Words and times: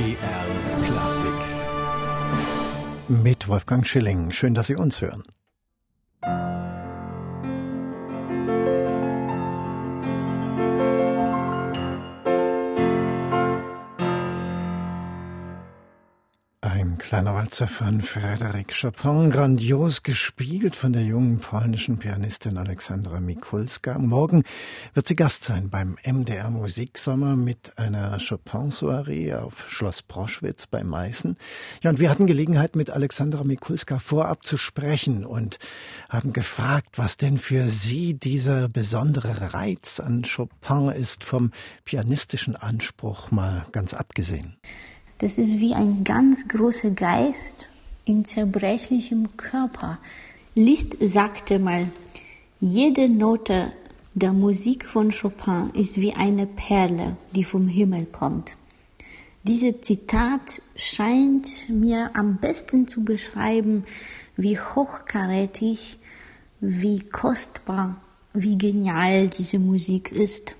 MDR 0.00 0.46
Klassik. 0.86 1.40
Mit 3.08 3.48
Wolfgang 3.48 3.86
Schilling. 3.86 4.30
Schön, 4.32 4.54
dass 4.54 4.68
Sie 4.68 4.74
uns 4.74 5.02
hören. 5.02 5.24
Kleiner 17.10 17.34
Walzer 17.34 17.66
von 17.66 18.02
Frédéric 18.02 18.70
Chopin, 18.82 19.32
grandios 19.32 20.04
gespielt 20.04 20.76
von 20.76 20.92
der 20.92 21.02
jungen 21.02 21.40
polnischen 21.40 21.98
Pianistin 21.98 22.56
Alexandra 22.56 23.18
Mikulska. 23.18 23.98
Morgen 23.98 24.44
wird 24.94 25.08
sie 25.08 25.16
Gast 25.16 25.42
sein 25.42 25.70
beim 25.70 25.98
MDR 26.04 26.50
Musiksommer 26.50 27.34
mit 27.34 27.76
einer 27.76 28.18
Chopin-Soiree 28.20 29.34
auf 29.34 29.68
Schloss 29.68 30.02
Proschwitz 30.02 30.68
bei 30.68 30.84
Meißen. 30.84 31.36
Ja, 31.82 31.90
und 31.90 31.98
wir 31.98 32.10
hatten 32.10 32.28
Gelegenheit, 32.28 32.76
mit 32.76 32.90
Alexandra 32.90 33.42
Mikulska 33.42 33.98
vorab 33.98 34.46
zu 34.46 34.56
sprechen 34.56 35.26
und 35.26 35.58
haben 36.08 36.32
gefragt, 36.32 36.96
was 36.96 37.16
denn 37.16 37.38
für 37.38 37.66
sie 37.66 38.14
dieser 38.14 38.68
besondere 38.68 39.52
Reiz 39.52 39.98
an 39.98 40.22
Chopin 40.22 40.90
ist, 40.90 41.24
vom 41.24 41.50
pianistischen 41.84 42.54
Anspruch 42.54 43.32
mal 43.32 43.66
ganz 43.72 43.94
abgesehen. 43.94 44.58
Das 45.20 45.36
ist 45.36 45.60
wie 45.60 45.74
ein 45.74 46.02
ganz 46.02 46.48
großer 46.48 46.92
Geist 46.92 47.68
in 48.06 48.24
zerbrechlichem 48.24 49.36
Körper. 49.36 49.98
Liszt 50.54 50.96
sagte 50.98 51.58
mal, 51.58 51.88
jede 52.58 53.06
Note 53.06 53.70
der 54.14 54.32
Musik 54.32 54.86
von 54.86 55.10
Chopin 55.10 55.70
ist 55.74 56.00
wie 56.00 56.14
eine 56.14 56.46
Perle, 56.46 57.18
die 57.34 57.44
vom 57.44 57.68
Himmel 57.68 58.06
kommt. 58.06 58.56
Dieses 59.42 59.82
Zitat 59.82 60.62
scheint 60.74 61.68
mir 61.68 62.10
am 62.14 62.38
besten 62.38 62.88
zu 62.88 63.04
beschreiben, 63.04 63.84
wie 64.38 64.58
hochkarätig, 64.58 65.98
wie 66.60 67.00
kostbar, 67.00 68.00
wie 68.32 68.56
genial 68.56 69.28
diese 69.28 69.58
Musik 69.58 70.12
ist. 70.12 70.56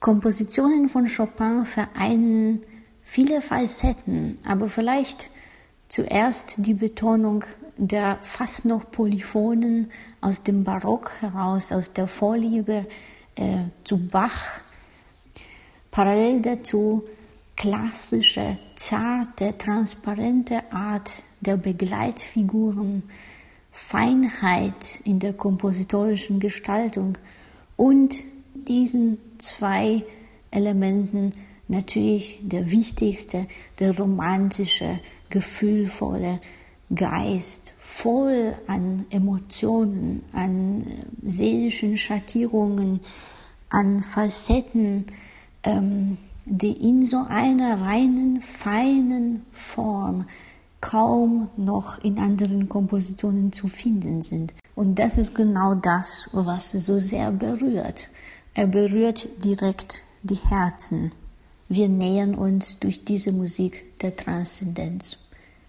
Kompositionen 0.00 0.88
von 0.88 1.06
Chopin 1.06 1.66
vereinen 1.66 2.62
viele 3.04 3.40
Facetten, 3.40 4.40
aber 4.44 4.68
vielleicht 4.68 5.30
zuerst 5.88 6.66
die 6.66 6.74
Betonung 6.74 7.44
der 7.76 8.18
fast 8.22 8.64
noch 8.64 8.90
Polyphonen 8.90 9.90
aus 10.20 10.42
dem 10.42 10.64
Barock 10.64 11.12
heraus, 11.20 11.72
aus 11.72 11.92
der 11.92 12.06
Vorliebe 12.06 12.86
äh, 13.34 13.64
zu 13.84 13.98
Bach. 13.98 14.60
Parallel 15.90 16.40
dazu 16.40 17.04
klassische, 17.56 18.58
zarte, 18.74 19.56
transparente 19.56 20.62
Art 20.72 21.22
der 21.40 21.56
Begleitfiguren, 21.56 23.04
Feinheit 23.70 25.00
in 25.04 25.18
der 25.18 25.32
kompositorischen 25.32 26.40
Gestaltung 26.40 27.18
und 27.76 28.16
diesen 28.54 29.18
zwei 29.38 30.04
Elementen 30.50 31.32
natürlich 31.68 32.38
der 32.42 32.70
wichtigste, 32.70 33.46
der 33.78 33.96
romantische, 33.96 35.00
gefühlvolle 35.30 36.40
Geist, 36.94 37.72
voll 37.78 38.54
an 38.66 39.06
Emotionen, 39.10 40.22
an 40.32 40.82
äh, 40.82 40.84
seelischen 41.22 41.96
Schattierungen, 41.96 43.00
an 43.70 44.02
Facetten, 44.02 45.06
ähm, 45.62 46.18
die 46.44 46.72
in 46.72 47.04
so 47.04 47.24
einer 47.28 47.80
reinen, 47.80 48.42
feinen 48.42 49.46
Form 49.52 50.26
kaum 50.80 51.48
noch 51.56 51.98
in 52.04 52.18
anderen 52.18 52.68
Kompositionen 52.68 53.52
zu 53.52 53.68
finden 53.68 54.20
sind. 54.20 54.52
Und 54.74 54.98
das 54.98 55.16
ist 55.16 55.34
genau 55.34 55.74
das, 55.74 56.28
was 56.32 56.70
so 56.70 57.00
sehr 57.00 57.32
berührt. 57.32 58.10
Er 58.52 58.66
berührt 58.66 59.26
direkt 59.42 60.04
die 60.22 60.34
Herzen 60.34 61.12
wir 61.68 61.88
nähern 61.88 62.34
uns 62.34 62.78
durch 62.78 63.04
diese 63.04 63.32
Musik 63.32 63.98
der 64.00 64.16
Transzendenz. 64.16 65.18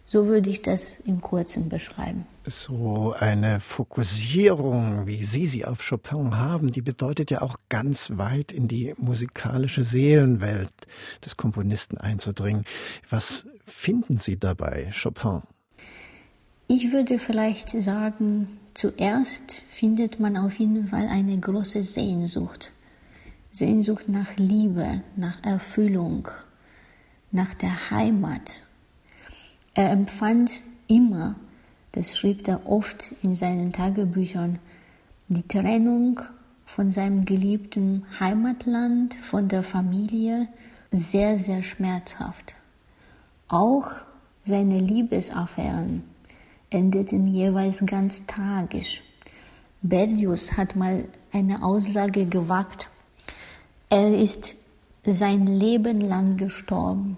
So 0.08 0.28
würde 0.28 0.52
ich 0.52 0.62
das 0.62 1.00
im 1.00 1.20
Kurzen 1.20 1.68
beschreiben. 1.68 2.28
So 2.46 3.16
eine 3.18 3.60
Fokussierung, 3.60 5.08
wie 5.08 5.24
Sie 5.24 5.48
sie 5.48 5.66
auf 5.66 5.84
Chopin 5.88 6.38
haben, 6.38 6.72
die 6.72 6.82
bedeutet 6.82 7.32
ja 7.32 7.42
auch 7.42 7.58
ganz 7.70 8.12
weit 8.14 8.52
in 8.52 8.68
die 8.68 8.94
musikalische 8.98 9.84
Seelenwelt 9.84 10.70
des 11.26 11.38
Komponisten 11.38 11.98
einzudringen. 11.98 12.66
Was 13.10 13.48
finden 13.64 14.18
Sie 14.18 14.38
dabei, 14.38 14.92
Chopin? 14.92 15.42
Ich 16.68 16.92
würde 16.92 17.18
vielleicht 17.18 17.70
sagen, 17.70 18.60
zuerst 18.76 19.62
findet 19.70 20.20
man 20.20 20.38
auf 20.38 20.60
jeden 20.60 20.88
Fall 20.88 21.08
eine 21.08 21.40
große 21.40 21.82
Sehnsucht 21.82 22.72
Sehnsucht 23.56 24.10
nach 24.10 24.36
Liebe, 24.36 25.02
nach 25.16 25.42
Erfüllung, 25.42 26.28
nach 27.32 27.54
der 27.54 27.90
Heimat. 27.90 28.62
Er 29.74 29.92
empfand 29.92 30.62
immer, 30.88 31.36
das 31.94 32.18
schrieb 32.18 32.46
er 32.50 32.68
oft 32.68 33.14
in 33.24 33.34
seinen 33.34 33.72
Tagebüchern, 33.72 34.60
die 35.30 35.48
Trennung 35.48 36.20
von 36.66 36.92
seinem 36.92 37.24
geliebten 37.24 38.06
Heimatland, 38.20 39.16
von 39.16 39.48
der 39.48 39.64
Familie, 39.64 40.50
sehr, 40.92 41.38
sehr 41.38 41.64
schmerzhaft. 41.64 42.56
Auch 43.48 43.90
seine 44.44 44.80
Liebesaffären 44.80 46.04
endeten 46.70 47.26
jeweils 47.30 47.86
ganz 47.86 48.26
tragisch. 48.26 49.02
Berlius 49.82 50.58
hat 50.58 50.76
mal 50.76 51.06
eine 51.32 51.64
Aussage 51.64 52.26
gewagt, 52.26 52.90
er 53.96 54.14
ist 54.14 54.56
sein 55.06 55.48
Leben 55.48 56.02
lang 56.02 56.36
gestorben. 56.36 57.16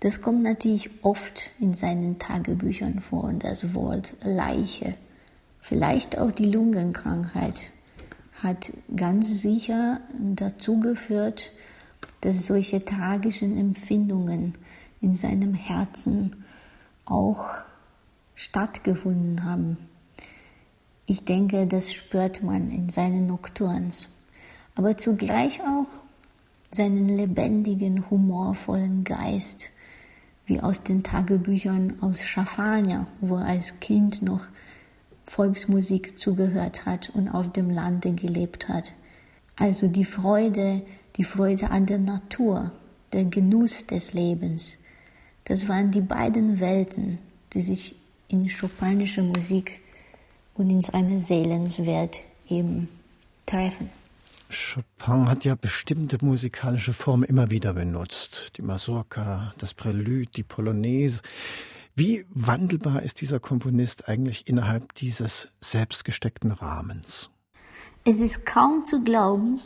Das 0.00 0.20
kommt 0.22 0.42
natürlich 0.42 0.90
oft 1.02 1.50
in 1.60 1.72
seinen 1.72 2.18
Tagebüchern 2.18 2.98
vor, 2.98 3.32
das 3.38 3.74
Wort 3.74 4.14
Leiche. 4.24 4.96
Vielleicht 5.60 6.18
auch 6.18 6.32
die 6.32 6.50
Lungenkrankheit 6.50 7.70
hat 8.42 8.72
ganz 8.96 9.40
sicher 9.40 10.00
dazu 10.34 10.80
geführt, 10.80 11.52
dass 12.22 12.46
solche 12.46 12.84
tragischen 12.84 13.56
Empfindungen 13.56 14.54
in 15.00 15.14
seinem 15.14 15.54
Herzen 15.54 16.44
auch 17.04 17.54
stattgefunden 18.34 19.44
haben. 19.44 19.76
Ich 21.06 21.24
denke, 21.24 21.68
das 21.68 21.92
spürt 21.92 22.42
man 22.42 22.72
in 22.72 22.88
seinen 22.88 23.28
Nocturns 23.28 24.08
aber 24.78 24.96
zugleich 24.96 25.60
auch 25.60 25.88
seinen 26.70 27.08
lebendigen, 27.08 28.08
humorvollen 28.10 29.02
Geist, 29.02 29.70
wie 30.46 30.60
aus 30.60 30.84
den 30.84 31.02
Tagebüchern 31.02 31.94
aus 32.00 32.22
Schafania, 32.22 33.08
wo 33.20 33.36
er 33.38 33.46
als 33.46 33.80
Kind 33.80 34.22
noch 34.22 34.46
Volksmusik 35.26 36.16
zugehört 36.16 36.86
hat 36.86 37.10
und 37.10 37.28
auf 37.28 37.50
dem 37.50 37.70
Lande 37.70 38.12
gelebt 38.12 38.68
hat. 38.68 38.92
Also 39.56 39.88
die 39.88 40.04
Freude, 40.04 40.82
die 41.16 41.24
Freude 41.24 41.70
an 41.70 41.86
der 41.86 41.98
Natur, 41.98 42.70
der 43.12 43.24
Genuss 43.24 43.84
des 43.84 44.12
Lebens. 44.12 44.78
Das 45.44 45.68
waren 45.68 45.90
die 45.90 46.02
beiden 46.02 46.60
Welten, 46.60 47.18
die 47.52 47.62
sich 47.62 47.96
in 48.28 48.48
chopinischer 48.48 49.24
Musik 49.24 49.80
und 50.54 50.70
in 50.70 50.82
seiner 50.82 51.18
Seelenswelt 51.18 52.20
eben 52.48 52.88
treffen. 53.44 53.90
Chopin 54.50 55.28
hat 55.28 55.44
ja 55.44 55.54
bestimmte 55.54 56.24
musikalische 56.24 56.92
Formen 56.92 57.24
immer 57.24 57.50
wieder 57.50 57.74
benutzt. 57.74 58.52
Die 58.56 58.62
Mazurka, 58.62 59.52
das 59.58 59.74
Prälude, 59.74 60.26
die 60.26 60.42
Polonaise. 60.42 61.20
Wie 61.94 62.24
wandelbar 62.30 63.02
ist 63.02 63.20
dieser 63.20 63.40
Komponist 63.40 64.08
eigentlich 64.08 64.48
innerhalb 64.48 64.94
dieses 64.94 65.48
selbstgesteckten 65.60 66.52
Rahmens? 66.52 67.30
Es 68.04 68.20
ist 68.20 68.46
kaum 68.46 68.84
zu 68.84 69.02
glauben, 69.02 69.60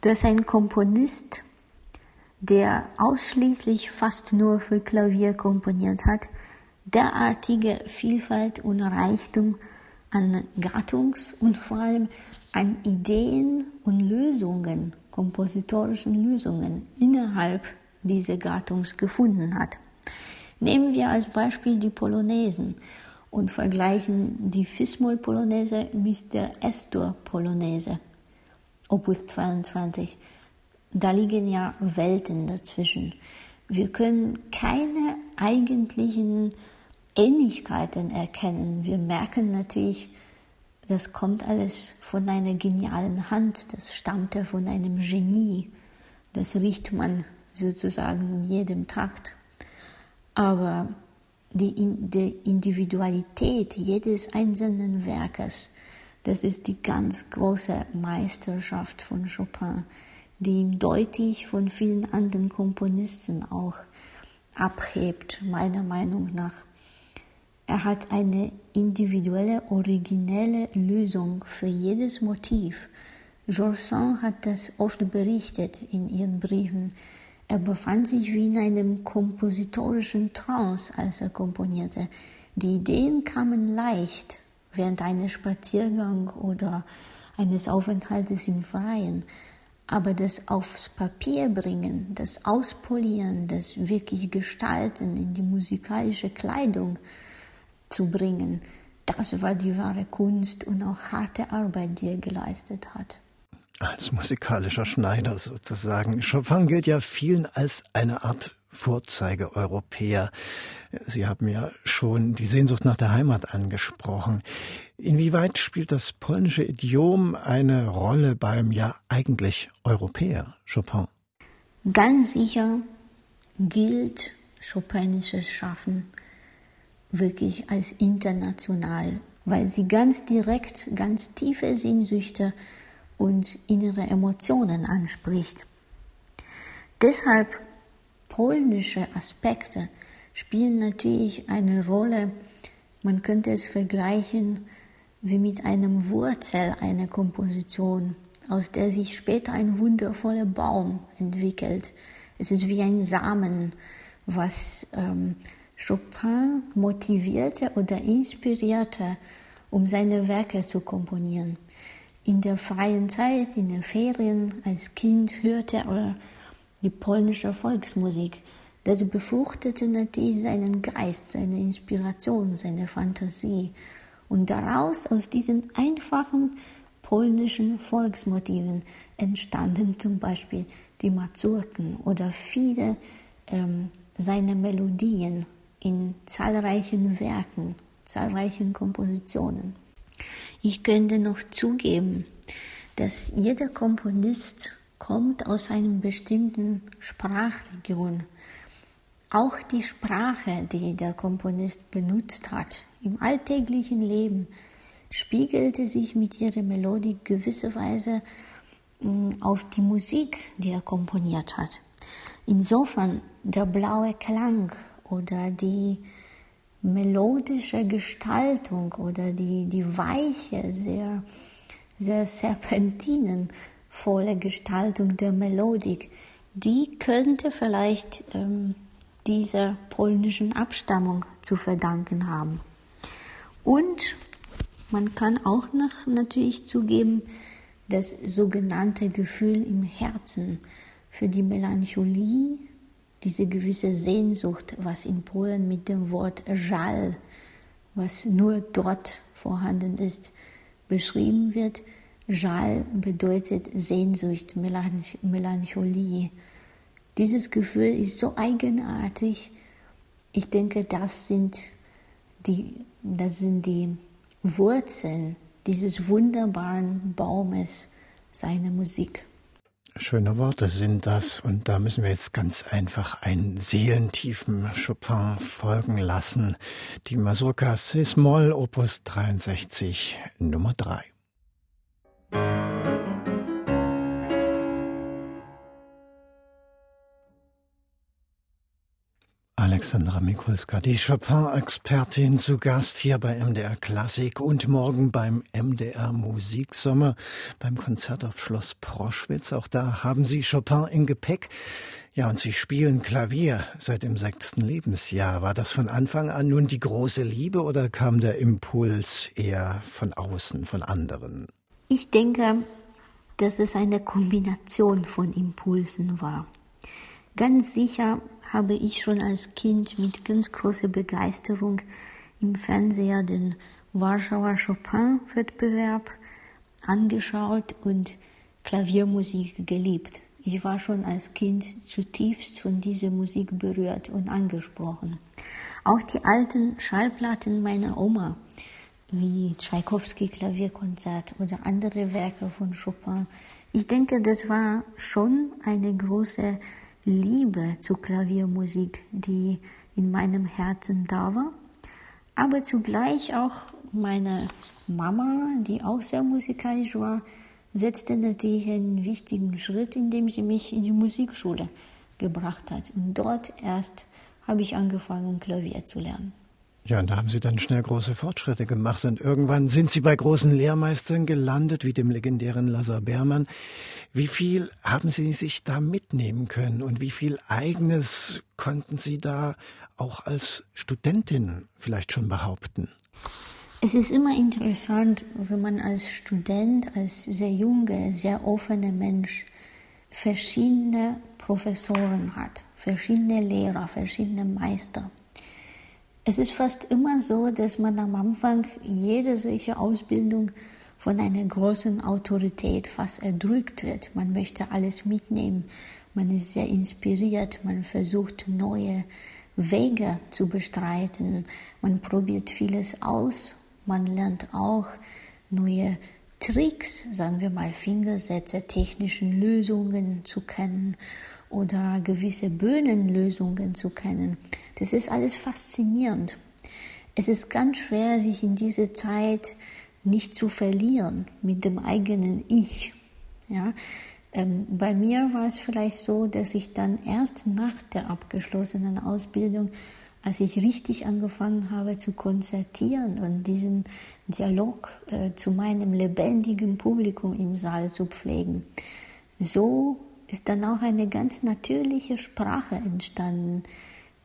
dass 0.00 0.24
ein 0.24 0.44
Komponist, 0.44 1.44
der 2.40 2.88
ausschließlich 2.98 3.90
fast 3.90 4.32
nur 4.32 4.60
für 4.60 4.80
Klavier 4.80 5.32
komponiert 5.34 6.04
hat, 6.04 6.28
derartige 6.84 7.84
Vielfalt 7.86 8.58
und 8.58 8.82
Reichtum 8.82 9.56
an 10.12 10.44
Gattungs- 10.60 11.34
und 11.40 11.56
vor 11.56 11.78
allem 11.78 12.08
an 12.52 12.76
Ideen 12.84 13.64
und 13.84 14.00
Lösungen, 14.00 14.94
kompositorischen 15.10 16.30
Lösungen 16.30 16.86
innerhalb 16.98 17.62
dieser 18.02 18.36
Gattungs 18.36 18.96
gefunden 18.96 19.58
hat. 19.58 19.78
Nehmen 20.60 20.94
wir 20.94 21.08
als 21.08 21.26
Beispiel 21.26 21.78
die 21.78 21.90
Polonesen 21.90 22.76
und 23.30 23.50
vergleichen 23.50 24.50
die 24.50 24.64
Fismol-Polonaise 24.64 25.88
mit 25.92 26.34
der 26.34 26.52
Estor-Polonaise, 26.62 27.98
Opus 28.88 29.26
22. 29.26 30.18
Da 30.92 31.10
liegen 31.10 31.48
ja 31.48 31.74
Welten 31.80 32.46
dazwischen. 32.46 33.14
Wir 33.68 33.88
können 33.88 34.50
keine 34.50 35.16
eigentlichen 35.36 36.52
Ähnlichkeiten 37.14 38.10
erkennen. 38.10 38.84
Wir 38.84 38.98
merken 38.98 39.50
natürlich, 39.50 40.08
das 40.88 41.12
kommt 41.12 41.46
alles 41.46 41.94
von 42.00 42.28
einer 42.28 42.54
genialen 42.54 43.30
Hand, 43.30 43.72
das 43.72 43.94
stammte 43.94 44.44
von 44.44 44.66
einem 44.66 44.98
Genie. 44.98 45.70
Das 46.32 46.56
riecht 46.56 46.92
man 46.92 47.24
sozusagen 47.52 48.44
in 48.44 48.44
jedem 48.44 48.86
Takt. 48.86 49.34
Aber 50.34 50.88
die, 51.52 51.74
die 51.76 52.30
Individualität 52.44 53.76
jedes 53.76 54.32
einzelnen 54.32 55.04
Werkes, 55.04 55.70
das 56.24 56.44
ist 56.44 56.68
die 56.68 56.82
ganz 56.82 57.28
große 57.30 57.86
Meisterschaft 57.92 59.02
von 59.02 59.28
Chopin, 59.28 59.84
die 60.38 60.60
ihn 60.60 60.78
deutlich 60.78 61.46
von 61.46 61.68
vielen 61.68 62.12
anderen 62.12 62.48
Komponisten 62.48 63.44
auch 63.50 63.76
abhebt, 64.54 65.42
meiner 65.42 65.82
Meinung 65.82 66.34
nach. 66.34 66.54
Er 67.72 67.84
hat 67.84 68.12
eine 68.12 68.52
individuelle, 68.74 69.62
originelle 69.70 70.68
Lösung 70.74 71.42
für 71.46 71.68
jedes 71.68 72.20
Motiv. 72.20 72.90
Georges 73.48 73.88
Sand 73.88 74.20
hat 74.20 74.44
das 74.44 74.74
oft 74.76 75.10
berichtet 75.10 75.80
in 75.90 76.10
ihren 76.10 76.38
Briefen. 76.38 76.92
Er 77.48 77.58
befand 77.58 78.08
sich 78.08 78.30
wie 78.34 78.44
in 78.44 78.58
einem 78.58 79.04
kompositorischen 79.04 80.34
Trance, 80.34 80.92
als 80.98 81.22
er 81.22 81.30
komponierte. 81.30 82.08
Die 82.56 82.74
Ideen 82.74 83.24
kamen 83.24 83.74
leicht 83.74 84.40
während 84.74 85.00
eines 85.00 85.32
Spaziergangs 85.32 86.34
oder 86.34 86.84
eines 87.38 87.68
Aufenthaltes 87.68 88.48
im 88.48 88.60
Freien. 88.60 89.24
Aber 89.86 90.12
das 90.12 90.46
aufs 90.46 90.90
Papier 90.90 91.48
bringen, 91.48 92.08
das 92.14 92.44
Auspolieren, 92.44 93.48
das 93.48 93.88
wirklich 93.88 94.30
Gestalten 94.30 95.16
in 95.16 95.32
die 95.32 95.40
musikalische 95.40 96.28
Kleidung 96.28 96.98
zu 97.92 98.10
bringen, 98.10 98.62
das 99.06 99.42
war 99.42 99.54
die 99.54 99.76
wahre 99.76 100.04
Kunst 100.04 100.64
und 100.64 100.82
auch 100.82 101.12
harte 101.12 101.50
Arbeit, 101.50 102.00
die 102.00 102.08
er 102.08 102.18
geleistet 102.18 102.94
hat 102.94 103.20
als 103.82 104.12
musikalischer 104.12 104.84
Schneider 104.84 105.38
sozusagen. 105.38 106.22
Chopin 106.22 106.66
gilt 106.66 106.86
ja 106.86 107.00
vielen 107.00 107.46
als 107.46 107.82
eine 107.92 108.24
Art 108.24 108.54
Vorzeige-Europäer. 108.68 110.30
Sie 111.06 111.26
haben 111.26 111.48
ja 111.48 111.70
schon 111.84 112.34
die 112.34 112.46
Sehnsucht 112.46 112.84
nach 112.84 112.96
der 112.96 113.12
Heimat 113.12 113.54
angesprochen. 113.54 114.42
Inwieweit 114.96 115.58
spielt 115.58 115.92
das 115.92 116.12
polnische 116.12 116.64
Idiom 116.64 117.34
eine 117.34 117.88
Rolle 117.88 118.34
beim 118.34 118.72
ja 118.72 118.94
eigentlich 119.08 119.68
Europäer 119.84 120.56
Chopin? 120.72 121.06
Ganz 121.92 122.32
sicher 122.32 122.78
gilt 123.58 124.32
chopinisches 124.62 125.48
Schaffen 125.48 126.06
wirklich 127.12 127.70
als 127.70 127.92
international, 127.92 129.20
weil 129.44 129.66
sie 129.66 129.86
ganz 129.86 130.24
direkt, 130.24 130.88
ganz 130.94 131.34
tiefe 131.34 131.76
Sehnsüchte 131.76 132.52
und 133.18 133.58
innere 133.68 134.02
Emotionen 134.02 134.86
anspricht. 134.86 135.64
Deshalb 137.00 137.48
polnische 138.28 139.06
Aspekte 139.14 139.88
spielen 140.32 140.78
natürlich 140.78 141.48
eine 141.50 141.86
Rolle. 141.86 142.30
Man 143.02 143.22
könnte 143.22 143.52
es 143.52 143.66
vergleichen 143.66 144.66
wie 145.20 145.38
mit 145.38 145.64
einem 145.64 146.08
Wurzel 146.08 146.74
einer 146.80 147.06
Komposition, 147.06 148.16
aus 148.48 148.72
der 148.72 148.90
sich 148.90 149.16
später 149.16 149.52
ein 149.52 149.78
wundervoller 149.78 150.46
Baum 150.46 151.00
entwickelt. 151.18 151.92
Es 152.38 152.50
ist 152.50 152.66
wie 152.66 152.82
ein 152.82 153.02
Samen, 153.02 153.72
was 154.26 154.88
ähm, 154.94 155.36
Chopin 155.86 156.62
motivierte 156.74 157.72
oder 157.74 158.00
inspirierte, 158.00 159.16
um 159.70 159.86
seine 159.86 160.28
Werke 160.28 160.60
zu 160.60 160.80
komponieren 160.80 161.56
in 162.24 162.40
der 162.40 162.56
freien 162.56 163.08
Zeit, 163.08 163.56
in 163.56 163.68
den 163.68 163.82
Ferien 163.82 164.62
als 164.64 164.94
Kind 164.94 165.42
hörte 165.42 165.78
er 165.78 166.14
die 166.80 166.90
polnische 166.90 167.52
Volksmusik. 167.52 168.42
Das 168.84 169.08
befruchtete 169.08 169.88
natürlich 169.88 170.42
seinen 170.42 170.82
Geist, 170.82 171.32
seine 171.32 171.58
Inspiration, 171.58 172.56
seine 172.56 172.86
Fantasie. 172.86 173.70
Und 174.28 174.50
daraus, 174.50 175.06
aus 175.08 175.28
diesen 175.28 175.68
einfachen 175.74 176.56
polnischen 177.02 177.78
Volksmotiven, 177.78 178.82
entstanden 179.16 179.98
zum 179.98 180.18
Beispiel 180.18 180.64
die 181.00 181.10
Mazurken 181.10 181.96
oder 182.04 182.30
viele 182.30 182.96
ähm, 183.48 183.90
seiner 184.16 184.54
Melodien 184.54 185.46
in 185.82 186.14
zahlreichen 186.26 187.18
Werken, 187.18 187.74
zahlreichen 188.04 188.72
Kompositionen. 188.72 189.74
Ich 190.62 190.82
könnte 190.82 191.18
noch 191.18 191.42
zugeben, 191.50 192.24
dass 192.96 193.32
jeder 193.34 193.68
Komponist 193.68 194.70
kommt 194.98 195.46
aus 195.46 195.70
einer 195.70 195.88
bestimmten 195.88 196.82
Sprachregion. 197.00 198.22
Auch 199.30 199.56
die 199.72 199.82
Sprache, 199.82 200.68
die 200.70 200.94
der 200.94 201.14
Komponist 201.14 201.90
benutzt 201.90 202.52
hat 202.52 202.84
im 203.02 203.20
alltäglichen 203.20 204.02
Leben, 204.02 204.46
spiegelte 205.10 205.88
sich 205.88 206.14
mit 206.14 206.40
ihrer 206.40 206.62
Melodie 206.62 207.16
gewisserweise 207.24 208.22
hm, 209.00 209.42
auf 209.42 209.64
die 209.70 209.80
Musik, 209.80 210.38
die 210.58 210.70
er 210.70 210.80
komponiert 210.80 211.56
hat. 211.56 211.80
Insofern 212.46 213.20
der 213.42 213.66
blaue 213.66 214.14
Klang 214.14 214.72
oder 215.12 215.50
die 215.50 215.98
melodische 216.80 217.86
Gestaltung 217.86 218.94
oder 218.94 219.30
die, 219.30 219.66
die 219.66 219.96
weiche, 219.96 220.72
sehr, 220.72 221.22
sehr 221.98 222.26
serpentinenvolle 222.26 224.36
Gestaltung 224.36 225.16
der 225.16 225.32
Melodik, 225.32 226.10
die 226.54 226.98
könnte 226.98 227.50
vielleicht 227.50 228.24
ähm, 228.34 228.74
dieser 229.26 229.76
polnischen 229.90 230.54
Abstammung 230.54 231.24
zu 231.42 231.56
verdanken 231.56 232.26
haben. 232.26 232.60
Und 233.62 234.16
man 234.90 235.14
kann 235.14 235.38
auch 235.44 235.72
noch 235.72 236.06
natürlich 236.06 236.66
zugeben, 236.66 237.22
das 237.88 238.10
sogenannte 238.10 239.10
Gefühl 239.10 239.62
im 239.62 239.82
Herzen 239.82 240.60
für 241.10 241.28
die 241.28 241.42
Melancholie 241.42 242.58
diese 243.24 243.46
gewisse 243.46 243.92
Sehnsucht, 243.92 244.74
was 244.78 245.04
in 245.04 245.22
Polen 245.22 245.68
mit 245.68 245.88
dem 245.88 246.10
Wort 246.10 246.42
Żal, 246.52 247.16
was 247.94 248.24
nur 248.24 248.60
dort 248.60 249.20
vorhanden 249.34 249.98
ist, 249.98 250.32
beschrieben 250.88 251.54
wird. 251.54 251.82
Żal 252.28 252.84
bedeutet 252.92 253.70
Sehnsucht, 253.74 254.56
Melancholie. 254.56 256.30
Dieses 257.18 257.50
Gefühl 257.50 257.94
ist 257.94 258.18
so 258.18 258.36
eigenartig. 258.36 259.50
Ich 260.32 260.48
denke, 260.48 260.84
das 260.84 261.26
sind 261.26 261.60
die, 262.46 262.86
das 263.02 263.40
sind 263.40 263.66
die 263.66 263.96
Wurzeln 264.42 265.36
dieses 265.66 266.08
wunderbaren 266.08 267.14
Baumes, 267.14 267.88
seiner 268.32 268.70
Musik. 268.70 269.24
Schöne 269.96 270.38
Worte 270.38 270.68
sind 270.68 271.06
das 271.06 271.40
und 271.40 271.68
da 271.68 271.78
müssen 271.78 272.02
wir 272.02 272.10
jetzt 272.10 272.32
ganz 272.32 272.64
einfach 272.70 273.22
einen 273.22 273.58
seelentiefen 273.58 274.70
Chopin 274.74 275.38
folgen 275.38 275.98
lassen. 275.98 276.56
Die 277.08 277.16
Mazurka 277.16 277.76
Cis-Moll 277.76 278.52
Opus 278.52 279.02
63 279.04 280.18
Nummer 280.38 280.72
3. 280.74 281.04
Alexandra 289.62 290.18
Mikulska, 290.18 290.80
die 290.80 290.98
Chopin-Expertin 290.98 292.36
zu 292.36 292.58
Gast 292.58 292.96
hier 292.96 293.18
bei 293.18 293.38
MDR 293.38 293.76
Klassik 293.76 294.40
und 294.40 294.66
morgen 294.66 295.12
beim 295.12 295.44
MDR 295.56 296.12
Musiksommer 296.12 297.14
beim 297.60 297.76
Konzert 297.76 298.24
auf 298.24 298.40
Schloss 298.40 298.74
Proschwitz. 298.74 299.52
Auch 299.52 299.68
da 299.68 300.02
haben 300.02 300.24
Sie 300.24 300.42
Chopin 300.42 300.88
im 300.90 301.06
Gepäck. 301.06 301.48
Ja, 302.12 302.28
und 302.28 302.40
Sie 302.40 302.50
spielen 302.50 303.02
Klavier 303.02 303.62
seit 303.78 304.02
dem 304.02 304.16
sechsten 304.16 304.62
Lebensjahr. 304.62 305.42
War 305.42 305.54
das 305.54 305.70
von 305.70 305.88
Anfang 305.88 306.28
an 306.28 306.48
nun 306.48 306.66
die 306.66 306.80
große 306.80 307.22
Liebe 307.22 307.62
oder 307.62 307.88
kam 307.88 308.18
der 308.18 308.38
Impuls 308.38 309.30
eher 309.36 309.80
von 309.84 310.12
außen, 310.12 310.64
von 310.64 310.82
anderen? 310.82 311.46
Ich 311.86 312.10
denke, 312.10 312.56
dass 313.36 313.60
es 313.60 313.76
eine 313.76 314.00
Kombination 314.00 315.04
von 315.04 315.32
Impulsen 315.32 316.20
war. 316.20 316.48
Ganz 317.36 317.74
sicher 317.74 318.20
habe 318.52 318.74
ich 318.74 319.00
schon 319.00 319.22
als 319.22 319.54
Kind 319.54 319.98
mit 319.98 320.24
ganz 320.24 320.52
großer 320.52 320.88
Begeisterung 320.88 321.80
im 322.40 322.54
Fernseher 322.54 323.22
den 323.22 323.54
Warschauer 323.94 324.56
Chopin-Wettbewerb 324.56 326.10
angeschaut 326.86 327.74
und 327.82 328.16
Klaviermusik 328.64 329.66
geliebt. 329.66 330.20
Ich 330.44 330.62
war 330.64 330.78
schon 330.78 331.04
als 331.04 331.32
Kind 331.32 331.84
zutiefst 331.84 332.60
von 332.60 332.80
dieser 332.80 333.10
Musik 333.10 333.58
berührt 333.58 334.10
und 334.10 334.28
angesprochen. 334.28 335.18
Auch 335.84 336.02
die 336.02 336.24
alten 336.24 336.78
Schallplatten 336.78 337.62
meiner 337.62 337.96
Oma, 337.96 338.36
wie 339.10 339.54
Tschaikowski 339.56 340.28
Klavierkonzert 340.28 341.34
oder 341.38 341.60
andere 341.64 342.12
Werke 342.12 342.50
von 342.50 342.74
Chopin. 342.74 343.26
Ich 343.72 343.86
denke, 343.86 344.20
das 344.20 344.48
war 344.48 344.84
schon 344.96 345.52
eine 345.64 345.94
große 345.94 346.58
Liebe 347.04 347.74
zur 347.80 348.00
Klaviermusik, 348.00 349.04
die 349.10 349.58
in 349.96 350.10
meinem 350.12 350.46
Herzen 350.46 351.04
da 351.08 351.34
war. 351.34 351.52
Aber 352.34 352.62
zugleich 352.62 353.34
auch 353.34 353.52
meine 353.90 354.48
Mama, 354.86 355.48
die 355.62 355.82
auch 355.82 356.00
sehr 356.00 356.22
musikalisch 356.22 356.94
war, 356.94 357.22
setzte 357.74 358.16
natürlich 358.16 358.70
einen 358.70 359.04
wichtigen 359.04 359.58
Schritt, 359.58 359.96
indem 359.96 360.28
sie 360.28 360.42
mich 360.42 360.72
in 360.72 360.84
die 360.84 360.92
Musikschule 360.92 361.68
gebracht 362.18 362.70
hat. 362.70 362.92
Und 362.94 363.14
dort 363.14 363.52
erst 363.62 364.06
habe 364.46 364.62
ich 364.62 364.76
angefangen, 364.76 365.40
Klavier 365.40 365.84
zu 365.84 365.98
lernen. 365.98 366.32
Ja, 366.84 366.98
und 366.98 367.10
da 367.10 367.16
haben 367.16 367.28
Sie 367.28 367.38
dann 367.38 367.60
schnell 367.60 367.80
große 367.80 368.16
Fortschritte 368.16 368.66
gemacht 368.66 369.04
und 369.04 369.20
irgendwann 369.20 369.68
sind 369.68 369.90
Sie 369.92 370.00
bei 370.00 370.16
großen 370.16 370.50
Lehrmeistern 370.50 371.26
gelandet, 371.26 371.84
wie 371.84 371.92
dem 371.92 372.10
legendären 372.10 372.66
Lazar 372.66 373.00
Bermann. 373.00 373.46
Wie 374.12 374.26
viel 374.26 374.68
haben 374.82 375.08
Sie 375.08 375.32
sich 375.32 375.62
da 375.62 375.80
mitnehmen 375.80 376.48
können 376.48 376.82
und 376.82 377.00
wie 377.00 377.12
viel 377.12 377.38
eigenes 377.46 378.42
konnten 378.56 378.98
Sie 378.98 379.18
da 379.18 379.54
auch 379.96 380.26
als 380.26 380.64
Studentin 380.74 381.68
vielleicht 381.76 382.10
schon 382.10 382.28
behaupten? 382.28 382.88
Es 383.80 383.94
ist 383.94 384.10
immer 384.10 384.36
interessant, 384.36 385.24
wenn 385.34 385.60
man 385.60 385.80
als 385.80 386.08
Student, 386.08 386.96
als 386.96 387.22
sehr 387.22 387.52
junger, 387.52 388.10
sehr 388.10 388.44
offener 388.44 388.92
Mensch 388.92 389.46
verschiedene 390.10 391.20
Professoren 391.38 392.34
hat, 392.34 392.64
verschiedene 392.74 393.40
Lehrer, 393.40 393.86
verschiedene 393.86 394.44
Meister. 394.44 395.10
Es 396.24 396.38
ist 396.38 396.52
fast 396.52 396.84
immer 396.84 397.20
so, 397.20 397.50
dass 397.50 397.80
man 397.80 397.98
am 397.98 398.14
Anfang 398.14 398.64
jede 398.84 399.36
solche 399.36 399.76
Ausbildung 399.76 400.52
von 400.96 401.18
einer 401.18 401.42
großen 401.42 402.00
Autorität 402.00 402.86
fast 402.86 403.24
erdrückt 403.24 403.82
wird. 403.82 404.14
Man 404.14 404.32
möchte 404.32 404.70
alles 404.70 405.04
mitnehmen, 405.04 405.64
man 406.14 406.30
ist 406.30 406.52
sehr 406.52 406.68
inspiriert, 406.68 407.64
man 407.64 407.82
versucht 407.82 408.46
neue 408.46 409.02
Wege 409.56 410.20
zu 410.30 410.46
bestreiten, 410.46 411.44
man 411.80 411.98
probiert 411.98 412.50
vieles 412.50 413.02
aus. 413.02 413.56
Man 413.84 414.06
lernt 414.06 414.46
auch 414.54 414.86
neue 415.50 415.98
Tricks, 416.38 417.04
sagen 417.10 417.40
wir 417.40 417.50
mal 417.50 417.72
Fingersätze, 417.72 418.62
technischen 418.62 419.40
Lösungen 419.40 420.24
zu 420.24 420.40
kennen 420.40 420.96
oder 421.52 422.00
gewisse 422.02 422.50
Bühnenlösungen 422.50 423.74
zu 423.74 423.90
kennen. 423.90 424.36
Das 424.78 424.92
ist 424.92 425.10
alles 425.10 425.36
faszinierend. 425.36 426.36
Es 427.14 427.28
ist 427.28 427.50
ganz 427.50 427.78
schwer, 427.78 428.20
sich 428.20 428.42
in 428.42 428.56
dieser 428.56 428.94
Zeit 428.94 429.54
nicht 430.02 430.34
zu 430.34 430.48
verlieren 430.48 431.26
mit 431.42 431.64
dem 431.64 431.78
eigenen 431.78 432.44
Ich. 432.48 432.92
Ja, 433.48 433.74
ähm, 434.32 434.66
bei 434.70 434.94
mir 434.94 435.30
war 435.34 435.46
es 435.46 435.58
vielleicht 435.58 435.98
so, 435.98 436.26
dass 436.26 436.54
ich 436.54 436.72
dann 436.72 436.98
erst 437.04 437.46
nach 437.46 437.82
der 437.92 438.08
abgeschlossenen 438.08 438.98
Ausbildung 438.98 439.70
als 440.22 440.40
ich 440.40 440.56
richtig 440.56 441.04
angefangen 441.06 441.70
habe 441.70 441.96
zu 441.96 442.12
konzertieren 442.12 443.18
und 443.18 443.42
diesen 443.44 443.84
Dialog 444.28 444.88
äh, 445.08 445.30
zu 445.34 445.50
meinem 445.50 445.92
lebendigen 445.92 446.78
Publikum 446.78 447.34
im 447.38 447.56
Saal 447.56 447.90
zu 447.90 448.06
pflegen, 448.06 448.64
so 449.38 449.96
ist 450.32 450.48
dann 450.48 450.64
auch 450.64 450.82
eine 450.82 451.08
ganz 451.08 451.42
natürliche 451.42 452.18
Sprache 452.18 452.74
entstanden, 452.74 453.62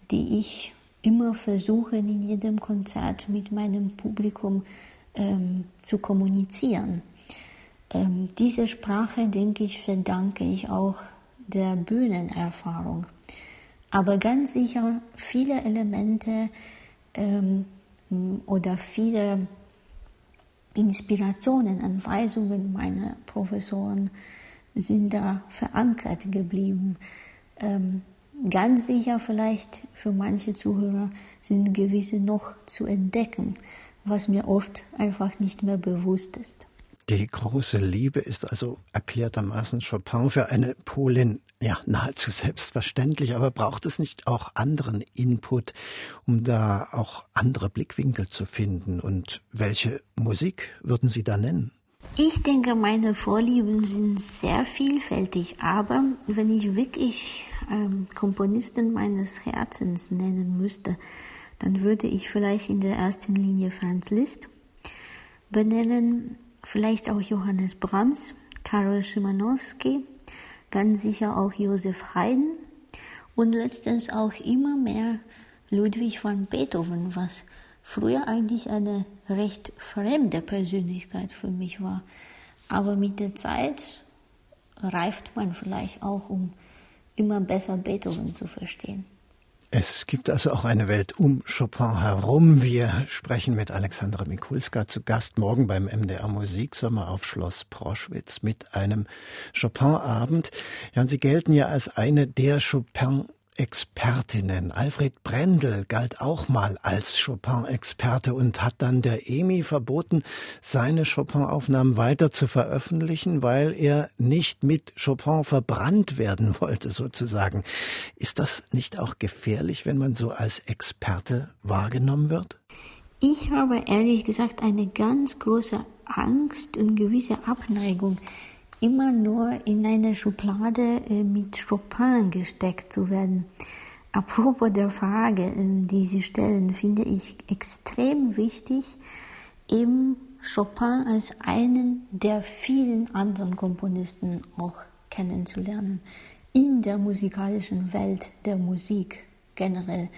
die 0.10 0.40
ich 0.40 0.74
immer 1.04 1.34
versuche 1.34 1.98
in 1.98 2.24
jedem 2.24 2.60
Konzert 2.60 3.30
mit 3.30 3.52
meinem 3.52 3.92
Publikum 3.96 4.66
ähm, 5.14 5.66
zu 5.84 6.00
kommunizieren. 6.00 7.02
Ähm, 7.92 8.30
diese 8.40 8.68
Sprache, 8.68 9.28
denke 9.28 9.64
ich, 9.64 9.82
verdanke 9.82 10.44
ich 10.44 10.70
auch 10.70 10.96
der 11.48 11.76
Bühnenerfahrung 11.76 13.06
aber 13.92 14.18
ganz 14.18 14.54
sicher 14.54 15.02
viele 15.16 15.64
Elemente 15.64 16.50
ähm, 17.14 17.66
oder 18.46 18.78
viele 18.78 19.48
Inspirationen, 20.74 21.82
Anweisungen 21.82 22.72
meiner 22.74 23.16
Professoren 23.26 24.12
sind 24.78 25.14
da 25.14 25.44
verankert 25.50 26.32
geblieben. 26.32 26.98
Ähm, 27.58 28.02
ganz 28.50 28.88
sicher 28.88 29.20
vielleicht 29.20 29.84
für 29.94 30.12
manche 30.12 30.54
Zuhörer 30.54 31.10
sind 31.42 31.74
gewisse 31.74 32.18
noch 32.18 32.54
zu 32.66 32.86
entdecken, 32.86 33.56
was 34.06 34.28
mir 34.28 34.48
oft 34.48 34.84
einfach 34.98 35.40
nicht 35.40 35.64
mehr 35.64 35.78
bewusst 35.78 36.38
ist. 36.38 36.68
Die 37.10 37.26
große 37.26 37.78
Liebe 37.78 38.20
ist 38.20 38.50
also 38.52 38.80
erklärtermaßen 38.92 39.80
Chopin 39.80 40.30
für 40.30 40.50
eine 40.50 40.76
Polin 40.84 41.40
ja 41.62 41.80
nahezu 41.86 42.32
selbstverständlich, 42.32 43.34
aber 43.34 43.50
braucht 43.50 43.86
es 43.86 43.98
nicht 43.98 44.28
auch 44.28 44.52
anderen 44.56 45.04
Input, 45.14 45.74
um 46.26 46.44
da 46.44 46.90
auch 46.92 47.24
andere 47.34 47.70
Blickwinkel 47.70 48.28
zu 48.28 48.46
finden? 48.46 49.00
Und 49.00 49.42
welche 49.54 50.02
Musik 50.16 50.76
würden 50.82 51.08
Sie 51.08 51.24
da 51.24 51.38
nennen? 51.38 51.72
Ich 52.20 52.42
denke, 52.42 52.74
meine 52.74 53.14
Vorlieben 53.14 53.86
sind 53.86 54.20
sehr 54.20 54.66
vielfältig, 54.66 55.58
aber 55.62 56.04
wenn 56.26 56.50
ich 56.50 56.76
wirklich 56.76 57.46
ähm, 57.70 58.08
Komponisten 58.16 58.92
meines 58.92 59.46
Herzens 59.46 60.10
nennen 60.10 60.58
müsste, 60.58 60.98
dann 61.60 61.84
würde 61.84 62.08
ich 62.08 62.28
vielleicht 62.32 62.72
in 62.72 62.82
der 62.82 62.96
ersten 62.96 63.36
Linie 63.36 63.70
Franz 63.70 64.10
Liszt 64.10 64.48
benennen, 65.52 66.40
vielleicht 66.64 67.08
auch 67.08 67.22
Johannes 67.22 67.76
Brahms, 67.76 68.34
Karol 68.64 69.04
Szymanowski, 69.04 70.04
ganz 70.72 71.04
sicher 71.04 71.38
auch 71.38 71.54
Josef 71.54 72.16
Haydn 72.16 72.50
und 73.36 73.54
letztens 73.54 74.10
auch 74.10 74.34
immer 74.44 74.76
mehr 74.76 75.20
Ludwig 75.70 76.24
van 76.24 76.48
Beethoven, 76.48 77.16
was 77.16 77.44
früher 77.88 78.28
eigentlich 78.28 78.70
eine 78.70 79.06
recht 79.30 79.72
fremde 79.78 80.42
Persönlichkeit 80.42 81.32
für 81.32 81.48
mich 81.48 81.82
war. 81.82 82.04
Aber 82.68 82.98
mit 82.98 83.22
der 83.22 83.34
Zeit 83.36 84.04
reift 84.82 85.36
man 85.38 85.54
vielleicht 85.54 86.04
auch, 86.04 86.30
um 86.30 86.52
immer 87.16 87.40
besser 87.40 87.78
Beethoven 87.78 88.36
zu 88.36 88.46
verstehen. 88.46 89.06
Es 89.72 90.06
gibt 90.06 90.30
also 90.30 90.52
auch 90.52 90.66
eine 90.66 90.88
Welt 90.90 91.18
um 91.18 91.44
Chopin 91.46 92.02
herum. 92.02 92.62
Wir 92.62 93.06
sprechen 93.08 93.56
mit 93.56 93.72
Alexandra 93.72 94.26
Mikulska 94.26 94.86
zu 94.86 95.02
Gast 95.02 95.38
morgen 95.38 95.68
beim 95.68 95.86
MDR 95.86 96.28
Musiksommer 96.28 97.10
auf 97.10 97.26
Schloss 97.26 97.64
Proschwitz 97.66 98.42
mit 98.42 98.74
einem 98.76 99.08
Chopin-Abend. 99.60 100.52
Ja, 100.94 101.04
und 101.04 101.08
Sie 101.08 101.20
gelten 101.20 101.54
ja 101.54 101.68
als 101.68 101.88
eine 101.88 102.28
der 102.28 102.60
Chopin 102.60 103.26
Expertinnen. 103.58 104.72
Alfred 104.72 105.24
Brendel 105.24 105.86
galt 105.86 106.22
auch 106.22 106.48
mal 106.48 106.78
als 106.84 107.18
Chopin-Experte 107.24 108.34
und 108.34 108.62
hat 108.64 108.76
dann 108.78 109.02
der 109.02 109.30
EMI 109.30 109.64
verboten, 109.64 110.24
seine 110.62 111.04
Chopin-Aufnahmen 111.04 111.98
weiter 111.98 112.32
zu 112.32 112.48
veröffentlichen, 112.48 113.42
weil 113.42 113.74
er 113.78 114.10
nicht 114.18 114.64
mit 114.64 114.94
Chopin 115.04 115.44
verbrannt 115.44 116.18
werden 116.18 116.56
wollte, 116.60 116.92
sozusagen. 116.92 117.64
Ist 118.16 118.40
das 118.40 118.64
nicht 118.72 119.00
auch 119.00 119.20
gefährlich, 119.20 119.86
wenn 119.86 119.98
man 119.98 120.16
so 120.16 120.32
als 120.32 120.60
Experte 120.60 121.50
wahrgenommen 121.64 122.30
wird? 122.30 122.60
Ich 123.20 123.50
habe 123.50 123.84
ehrlich 123.88 124.24
gesagt 124.24 124.62
eine 124.62 124.86
ganz 124.86 125.40
große 125.40 125.84
Angst 126.06 126.78
und 126.78 126.96
gewisse 126.96 127.40
Abneigung 127.48 128.18
immer 128.80 129.12
nur 129.12 129.60
in 129.66 129.86
eine 129.86 130.16
Schublade 130.16 131.02
äh, 131.10 131.24
mit 131.24 131.68
Chopin 131.68 132.30
gesteckt 132.32 132.94
zu 132.94 133.10
werden. 133.10 133.46
Apropos 134.12 134.72
der 134.72 134.90
Frage, 134.90 135.44
äh, 135.44 135.54
die 135.88 136.06
Sie 136.06 136.22
stellen, 136.22 136.74
finde 136.74 137.04
ich 137.04 137.38
extrem 137.50 138.38
wichtig, 138.38 138.98
eben 139.70 140.18
Chopin 140.42 141.06
als 141.08 141.32
einen 141.40 142.08
der 142.12 142.42
vielen 142.42 143.14
anderen 143.14 143.56
Komponisten 143.56 144.42
auch 144.58 144.76
kennenzulernen 145.10 146.02
in 146.54 146.82
der 146.82 146.98
musikalischen 146.98 147.94
Welt 147.94 148.32
der 148.46 148.56
Musik 148.56 149.26
generell. 149.56 150.10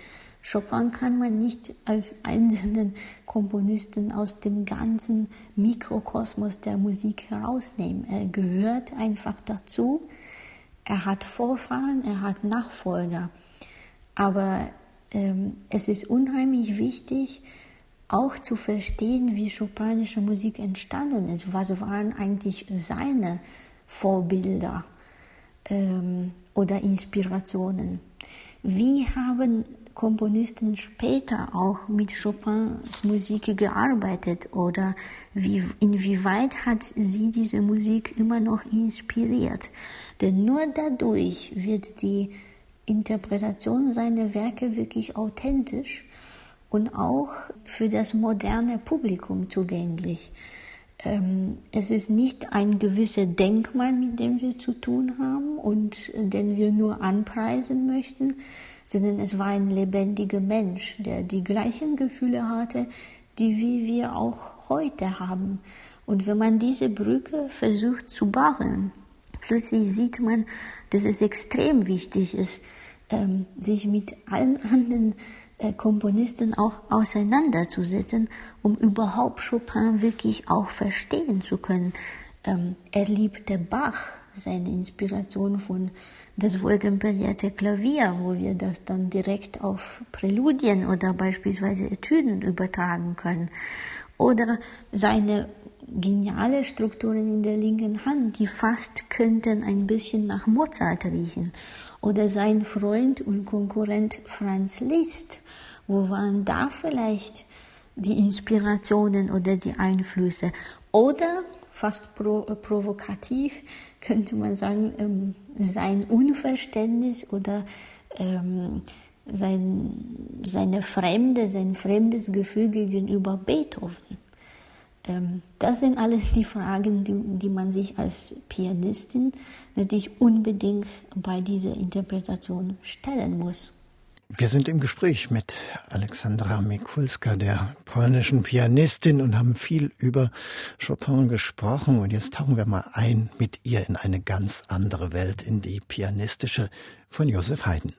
Chopin 0.42 0.92
kann 0.92 1.20
man 1.20 1.40
nicht 1.40 1.74
als 1.86 2.16
einzelnen 2.24 2.96
Komponisten 3.26 4.12
aus 4.12 4.40
dem 4.40 4.66
ganzen 4.66 5.30
Mikrokosmos 5.56 6.62
der 6.62 6.78
Musik 6.78 7.30
herausnehmen. 7.30 8.06
Er 8.10 8.26
gehört 8.26 8.94
einfach 8.94 9.40
dazu. 9.42 10.02
Er 10.86 11.06
hat 11.06 11.24
Vorfahren, 11.24 12.04
er 12.06 12.22
hat 12.22 12.44
Nachfolger. 12.44 13.30
Aber 14.16 14.70
ähm, 15.12 15.58
es 15.70 15.88
ist 15.88 16.10
unheimlich 16.10 16.78
wichtig, 16.78 17.42
auch 18.08 18.40
zu 18.40 18.56
verstehen, 18.56 19.36
wie 19.36 19.52
chopinische 19.52 20.22
Musik 20.22 20.58
entstanden 20.58 21.28
ist. 21.28 21.54
Was 21.54 21.80
waren 21.80 22.14
eigentlich 22.14 22.66
seine 22.72 23.40
Vorbilder? 23.86 24.84
ähm, 25.70 26.32
oder 26.54 26.82
Inspirationen. 26.82 28.00
Wie 28.64 29.08
haben 29.08 29.64
Komponisten 29.94 30.76
später 30.78 31.50
auch 31.54 31.88
mit 31.88 32.12
Chopins 32.22 33.04
Musik 33.04 33.58
gearbeitet 33.58 34.50
oder 34.54 34.96
wie, 35.34 35.64
inwieweit 35.80 36.66
hat 36.66 36.84
sie 36.84 37.32
diese 37.32 37.62
Musik 37.62 38.16
immer 38.18 38.40
noch 38.40 38.66
inspiriert? 38.72 39.72
Denn 40.22 40.46
nur 40.46 40.62
dadurch 40.74 41.52
wird 41.56 42.02
die 42.02 42.32
Interpretation 42.86 43.92
seiner 43.92 44.34
Werke 44.34 44.76
wirklich 44.76 45.16
authentisch 45.16 46.06
und 46.70 46.96
auch 46.96 47.30
für 47.64 47.90
das 47.90 48.14
moderne 48.14 48.78
Publikum 48.78 49.50
zugänglich. 49.50 50.32
Ähm, 51.04 51.60
es 51.72 51.92
ist 51.92 52.10
nicht 52.10 52.52
ein 52.52 52.78
gewisses 52.78 53.36
Denkmal, 53.36 53.94
mit 53.94 54.20
dem 54.20 54.42
wir 54.42 54.58
zu 54.58 54.74
tun 54.74 55.16
haben 55.18 55.58
und 55.58 56.12
den 56.14 56.58
wir 56.58 56.72
nur 56.72 57.02
anpreisen 57.02 57.88
möchten, 57.88 58.36
sondern 58.90 59.20
es 59.20 59.38
war 59.38 59.48
ein 59.48 59.70
lebendiger 59.70 60.40
Mensch, 60.40 60.96
der 60.98 61.22
die 61.22 61.44
gleichen 61.44 61.96
Gefühle 61.96 62.50
hatte, 62.50 62.88
die 63.38 63.56
wie 63.58 63.86
wir 63.86 64.16
auch 64.16 64.68
heute 64.68 65.20
haben. 65.20 65.60
Und 66.08 66.26
wenn 66.26 66.40
man 66.40 66.58
diese 66.58 66.90
Brücke 66.90 67.50
versucht 67.50 68.10
zu 68.10 68.32
bauen, 68.32 68.92
plötzlich 69.42 69.94
sieht 69.94 70.20
man, 70.20 70.46
dass 70.90 71.06
es 71.06 71.22
extrem 71.22 71.86
wichtig 71.86 72.34
ist, 72.34 72.62
ähm, 73.12 73.46
sich 73.60 73.86
mit 73.86 74.16
allen 74.28 74.60
anderen 74.64 75.14
äh, 75.60 75.72
Komponisten 75.72 76.56
auch 76.56 76.82
auseinanderzusetzen, 76.90 78.28
um 78.64 78.76
überhaupt 78.76 79.48
Chopin 79.48 80.02
wirklich 80.02 80.50
auch 80.50 80.70
verstehen 80.70 81.44
zu 81.44 81.60
können. 81.60 81.94
Ähm, 82.44 82.76
er 82.92 83.06
liebte 83.06 83.60
Bach, 83.60 84.08
seine 84.34 84.70
Inspiration 84.70 85.60
von 85.60 85.92
das 86.40 86.62
wohltemperierte 86.62 87.52
Klavier, 87.52 88.16
wo 88.20 88.34
wir 88.34 88.56
das 88.56 88.84
dann 88.86 89.10
direkt 89.10 89.62
auf 89.62 90.02
Präludien 90.12 90.88
oder 90.88 91.14
beispielsweise 91.14 91.86
Etüden 91.92 92.42
übertragen 92.42 93.16
können. 93.16 93.50
Oder 94.18 94.60
seine 94.92 95.50
geniale 95.88 96.64
Strukturen 96.64 97.28
in 97.28 97.44
der 97.44 97.58
linken 97.58 98.06
Hand, 98.06 98.40
die 98.40 98.48
fast 98.48 99.10
könnten 99.10 99.64
ein 99.64 99.88
bisschen 99.88 100.28
nach 100.28 100.48
Mozart 100.48 101.06
riechen. 101.06 101.52
Oder 102.02 102.30
sein 102.30 102.64
Freund 102.64 103.22
und 103.22 103.46
Konkurrent 103.46 104.22
Franz 104.26 104.80
Liszt, 104.80 105.42
wo 105.88 106.10
waren 106.10 106.46
da 106.46 106.70
vielleicht 106.70 107.46
die 107.96 108.18
Inspirationen 108.18 109.32
oder 109.32 109.58
die 109.58 109.74
Einflüsse? 109.74 110.52
Oder 110.92 111.44
fast 111.80 112.14
pro, 112.14 112.46
äh, 112.50 112.56
provokativ 112.56 113.64
könnte 114.02 114.36
man 114.36 114.56
sagen, 114.56 114.94
ähm, 114.98 115.36
sein 115.58 116.04
Unverständnis 116.04 117.32
oder 117.32 117.66
ähm, 118.18 118.82
sein, 119.26 120.42
seine 120.44 120.82
Fremde, 120.82 121.48
sein 121.48 121.76
fremdes 121.76 122.32
Gefühl 122.32 122.68
gegenüber 122.70 123.38
Beethoven. 123.38 124.18
Ähm, 125.06 125.42
das 125.58 125.80
sind 125.80 125.98
alles 125.98 126.34
die 126.34 126.44
Fragen, 126.44 127.06
die, 127.06 127.14
die 127.16 127.50
man 127.50 127.72
sich 127.72 127.98
als 127.98 128.36
Pianistin 128.50 129.32
natürlich 129.76 130.20
unbedingt 130.20 130.88
bei 131.16 131.40
dieser 131.40 131.76
Interpretation 131.76 132.78
stellen 132.82 133.38
muss. 133.40 133.74
Wir 134.38 134.48
sind 134.48 134.68
im 134.70 134.80
Gespräch 134.80 135.32
mit 135.32 135.54
Alexandra 135.90 136.62
Mikulska, 136.62 137.36
der 137.36 137.76
polnischen 137.86 138.44
Pianistin, 138.44 139.22
und 139.22 139.38
haben 139.38 139.56
viel 139.56 139.92
über 139.98 140.30
Chopin 140.86 141.28
gesprochen. 141.28 141.98
Und 141.98 142.14
jetzt 142.14 142.36
tauchen 142.36 142.56
wir 142.56 142.68
mal 142.68 142.86
ein 142.94 143.32
mit 143.40 143.60
ihr 143.64 143.90
in 143.90 143.96
eine 143.96 144.22
ganz 144.22 144.64
andere 144.68 145.14
Welt, 145.14 145.42
in 145.42 145.62
die 145.62 145.80
pianistische 145.80 146.70
von 147.08 147.28
Josef 147.28 147.66
Haydn. 147.66 147.94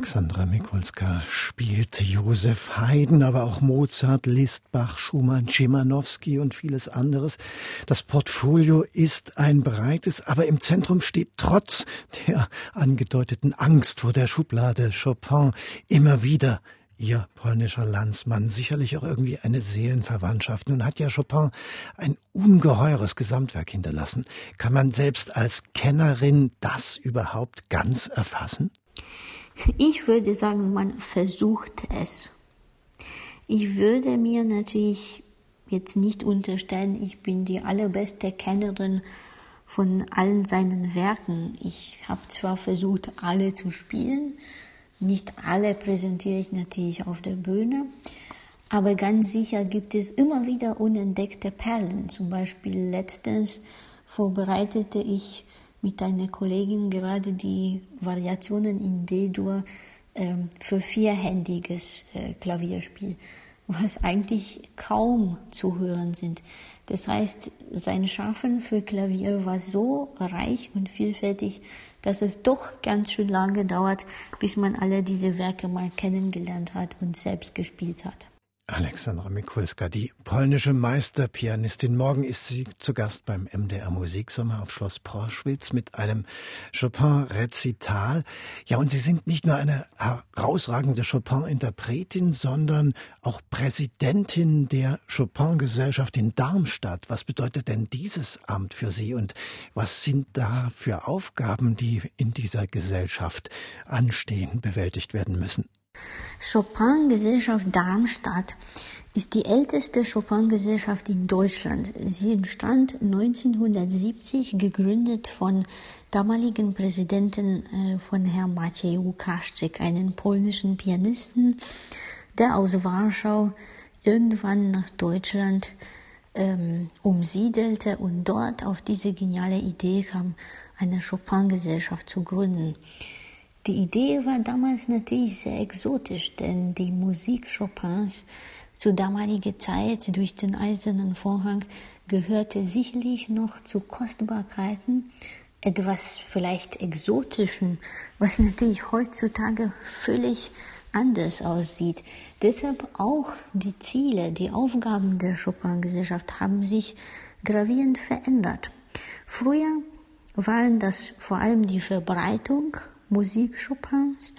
Alexandra 0.00 0.46
Mikulska 0.46 1.22
spielte 1.28 2.02
Josef 2.02 2.78
Haydn, 2.78 3.22
aber 3.22 3.44
auch 3.44 3.60
Mozart, 3.60 4.24
Liszt, 4.24 4.72
Bach, 4.72 4.96
Schumann, 4.96 5.46
Schimanowski 5.46 6.38
und 6.38 6.54
vieles 6.54 6.88
anderes. 6.88 7.36
Das 7.84 8.02
Portfolio 8.02 8.82
ist 8.94 9.36
ein 9.36 9.60
breites, 9.60 10.22
aber 10.22 10.46
im 10.46 10.58
Zentrum 10.58 11.02
steht 11.02 11.32
trotz 11.36 11.84
der 12.26 12.48
angedeuteten 12.72 13.52
Angst 13.52 14.00
vor 14.00 14.14
der 14.14 14.26
Schublade 14.26 14.88
Chopin 14.90 15.52
immer 15.86 16.22
wieder 16.22 16.62
Ihr 16.96 17.28
polnischer 17.34 17.84
Landsmann, 17.84 18.48
sicherlich 18.48 18.96
auch 18.96 19.04
irgendwie 19.04 19.38
eine 19.38 19.60
Seelenverwandtschaft. 19.60 20.70
Nun 20.70 20.82
hat 20.82 20.98
ja 20.98 21.10
Chopin 21.14 21.50
ein 21.98 22.16
ungeheures 22.32 23.16
Gesamtwerk 23.16 23.68
hinterlassen. 23.68 24.24
Kann 24.56 24.72
man 24.72 24.92
selbst 24.92 25.36
als 25.36 25.62
Kennerin 25.74 26.52
das 26.60 26.96
überhaupt 26.96 27.68
ganz 27.68 28.06
erfassen? 28.06 28.70
Ich 29.78 30.06
würde 30.06 30.34
sagen, 30.34 30.72
man 30.72 30.94
versucht 30.94 31.82
es. 32.00 32.30
Ich 33.46 33.76
würde 33.76 34.16
mir 34.16 34.44
natürlich 34.44 35.22
jetzt 35.68 35.96
nicht 35.96 36.22
unterstellen, 36.22 37.02
ich 37.02 37.20
bin 37.20 37.44
die 37.44 37.60
allerbeste 37.60 38.32
Kennerin 38.32 39.02
von 39.66 40.04
allen 40.10 40.44
seinen 40.44 40.94
Werken. 40.94 41.56
Ich 41.62 41.98
habe 42.08 42.20
zwar 42.28 42.56
versucht, 42.56 43.10
alle 43.20 43.54
zu 43.54 43.70
spielen, 43.70 44.38
nicht 44.98 45.32
alle 45.44 45.74
präsentiere 45.74 46.40
ich 46.40 46.52
natürlich 46.52 47.06
auf 47.06 47.20
der 47.20 47.36
Bühne, 47.36 47.86
aber 48.68 48.94
ganz 48.94 49.32
sicher 49.32 49.64
gibt 49.64 49.94
es 49.94 50.10
immer 50.10 50.46
wieder 50.46 50.80
unentdeckte 50.80 51.50
Perlen. 51.50 52.08
Zum 52.08 52.30
Beispiel 52.30 52.90
letztens 52.90 53.62
vorbereitete 54.06 55.00
ich 55.00 55.44
mit 55.82 56.02
einer 56.02 56.28
Kollegin 56.28 56.90
gerade 56.90 57.32
die 57.32 57.82
Variationen 58.00 58.80
in 58.80 59.06
D-Dur 59.06 59.64
äh, 60.14 60.34
für 60.60 60.80
vierhändiges 60.80 62.04
äh, 62.14 62.34
Klavierspiel, 62.34 63.16
was 63.66 64.02
eigentlich 64.02 64.68
kaum 64.76 65.38
zu 65.50 65.78
hören 65.78 66.14
sind. 66.14 66.42
Das 66.86 67.06
heißt, 67.06 67.52
sein 67.70 68.08
Schaffen 68.08 68.60
für 68.60 68.82
Klavier 68.82 69.44
war 69.46 69.60
so 69.60 70.12
reich 70.18 70.70
und 70.74 70.88
vielfältig, 70.88 71.62
dass 72.02 72.20
es 72.20 72.42
doch 72.42 72.82
ganz 72.82 73.12
schön 73.12 73.28
lange 73.28 73.64
dauert, 73.64 74.06
bis 74.40 74.56
man 74.56 74.74
alle 74.74 75.02
diese 75.02 75.38
Werke 75.38 75.68
mal 75.68 75.90
kennengelernt 75.96 76.74
hat 76.74 76.96
und 77.00 77.16
selbst 77.16 77.54
gespielt 77.54 78.04
hat. 78.04 78.26
Alexandra 78.72 79.28
Mikulska, 79.28 79.88
die 79.88 80.12
polnische 80.22 80.72
Meisterpianistin. 80.72 81.96
Morgen 81.96 82.22
ist 82.24 82.46
sie 82.46 82.64
zu 82.76 82.94
Gast 82.94 83.24
beim 83.24 83.48
MDR 83.52 83.90
Musiksommer 83.90 84.62
auf 84.62 84.70
Schloss 84.70 85.00
Proschwitz 85.00 85.72
mit 85.72 85.96
einem 85.96 86.24
Chopin-Rezital. 86.78 88.22
Ja, 88.66 88.78
und 88.78 88.90
Sie 88.90 89.00
sind 89.00 89.26
nicht 89.26 89.44
nur 89.44 89.56
eine 89.56 89.86
herausragende 89.96 91.02
Chopin-Interpretin, 91.02 92.32
sondern 92.32 92.94
auch 93.22 93.40
Präsidentin 93.50 94.68
der 94.68 95.00
Chopin-Gesellschaft 95.14 96.16
in 96.16 96.34
Darmstadt. 96.34 97.10
Was 97.10 97.24
bedeutet 97.24 97.68
denn 97.68 97.88
dieses 97.90 98.38
Amt 98.46 98.74
für 98.74 98.90
Sie 98.90 99.14
und 99.14 99.34
was 99.74 100.04
sind 100.04 100.28
da 100.32 100.70
für 100.72 101.08
Aufgaben, 101.08 101.76
die 101.76 102.02
in 102.16 102.32
dieser 102.32 102.66
Gesellschaft 102.66 103.50
anstehen, 103.84 104.60
bewältigt 104.60 105.12
werden 105.12 105.38
müssen? 105.38 105.68
Chopin-Gesellschaft 106.40 107.66
Darmstadt 107.70 108.56
ist 109.14 109.34
die 109.34 109.44
älteste 109.44 110.02
Chopin-Gesellschaft 110.02 111.10
in 111.10 111.26
Deutschland. 111.26 111.92
Sie 112.06 112.32
entstand 112.32 112.96
1970, 113.02 114.56
gegründet 114.56 115.28
von 115.28 115.66
damaligen 116.10 116.72
Präsidenten 116.72 117.66
äh, 117.66 117.98
von 117.98 118.24
Herrn 118.24 118.54
Maciej 118.54 118.96
Łukaszczyk, 118.96 119.82
einen 119.82 120.14
polnischen 120.14 120.78
Pianisten, 120.78 121.60
der 122.38 122.56
aus 122.56 122.82
Warschau 122.82 123.52
irgendwann 124.02 124.70
nach 124.70 124.88
Deutschland 124.96 125.68
ähm, 126.34 126.88
umsiedelte 127.02 127.98
und 127.98 128.24
dort 128.24 128.64
auf 128.64 128.80
diese 128.80 129.12
geniale 129.12 129.58
Idee 129.58 130.04
kam, 130.04 130.34
eine 130.78 131.00
Chopin-Gesellschaft 131.00 132.08
zu 132.08 132.22
gründen. 132.22 132.76
Die 133.66 133.76
Idee 133.76 134.24
war 134.24 134.38
damals 134.38 134.88
natürlich 134.88 135.40
sehr 135.40 135.60
exotisch, 135.60 136.34
denn 136.36 136.74
die 136.74 136.90
Musik 136.90 137.46
Chopins 137.54 138.24
zu 138.74 138.94
damaliger 138.94 139.58
Zeit 139.58 140.16
durch 140.16 140.34
den 140.34 140.54
eisernen 140.54 141.14
Vorhang 141.14 141.66
gehörte 142.08 142.64
sicherlich 142.64 143.28
noch 143.28 143.62
zu 143.64 143.80
Kostbarkeiten, 143.80 145.12
etwas 145.60 146.16
vielleicht 146.16 146.80
Exotischen, 146.80 147.78
was 148.18 148.38
natürlich 148.38 148.92
heutzutage 148.92 149.74
völlig 150.04 150.50
anders 150.92 151.42
aussieht. 151.42 152.02
Deshalb 152.40 152.88
auch 152.98 153.34
die 153.52 153.78
Ziele, 153.78 154.32
die 154.32 154.50
Aufgaben 154.50 155.18
der 155.18 155.36
Chopin-Gesellschaft 155.36 156.40
haben 156.40 156.64
sich 156.64 156.96
gravierend 157.44 157.98
verändert. 157.98 158.70
Früher 159.26 159.82
waren 160.34 160.78
das 160.78 161.12
vor 161.18 161.36
allem 161.36 161.66
die 161.66 161.80
Verbreitung 161.80 162.78
Musik 163.12 163.58
Chopins 163.58 164.32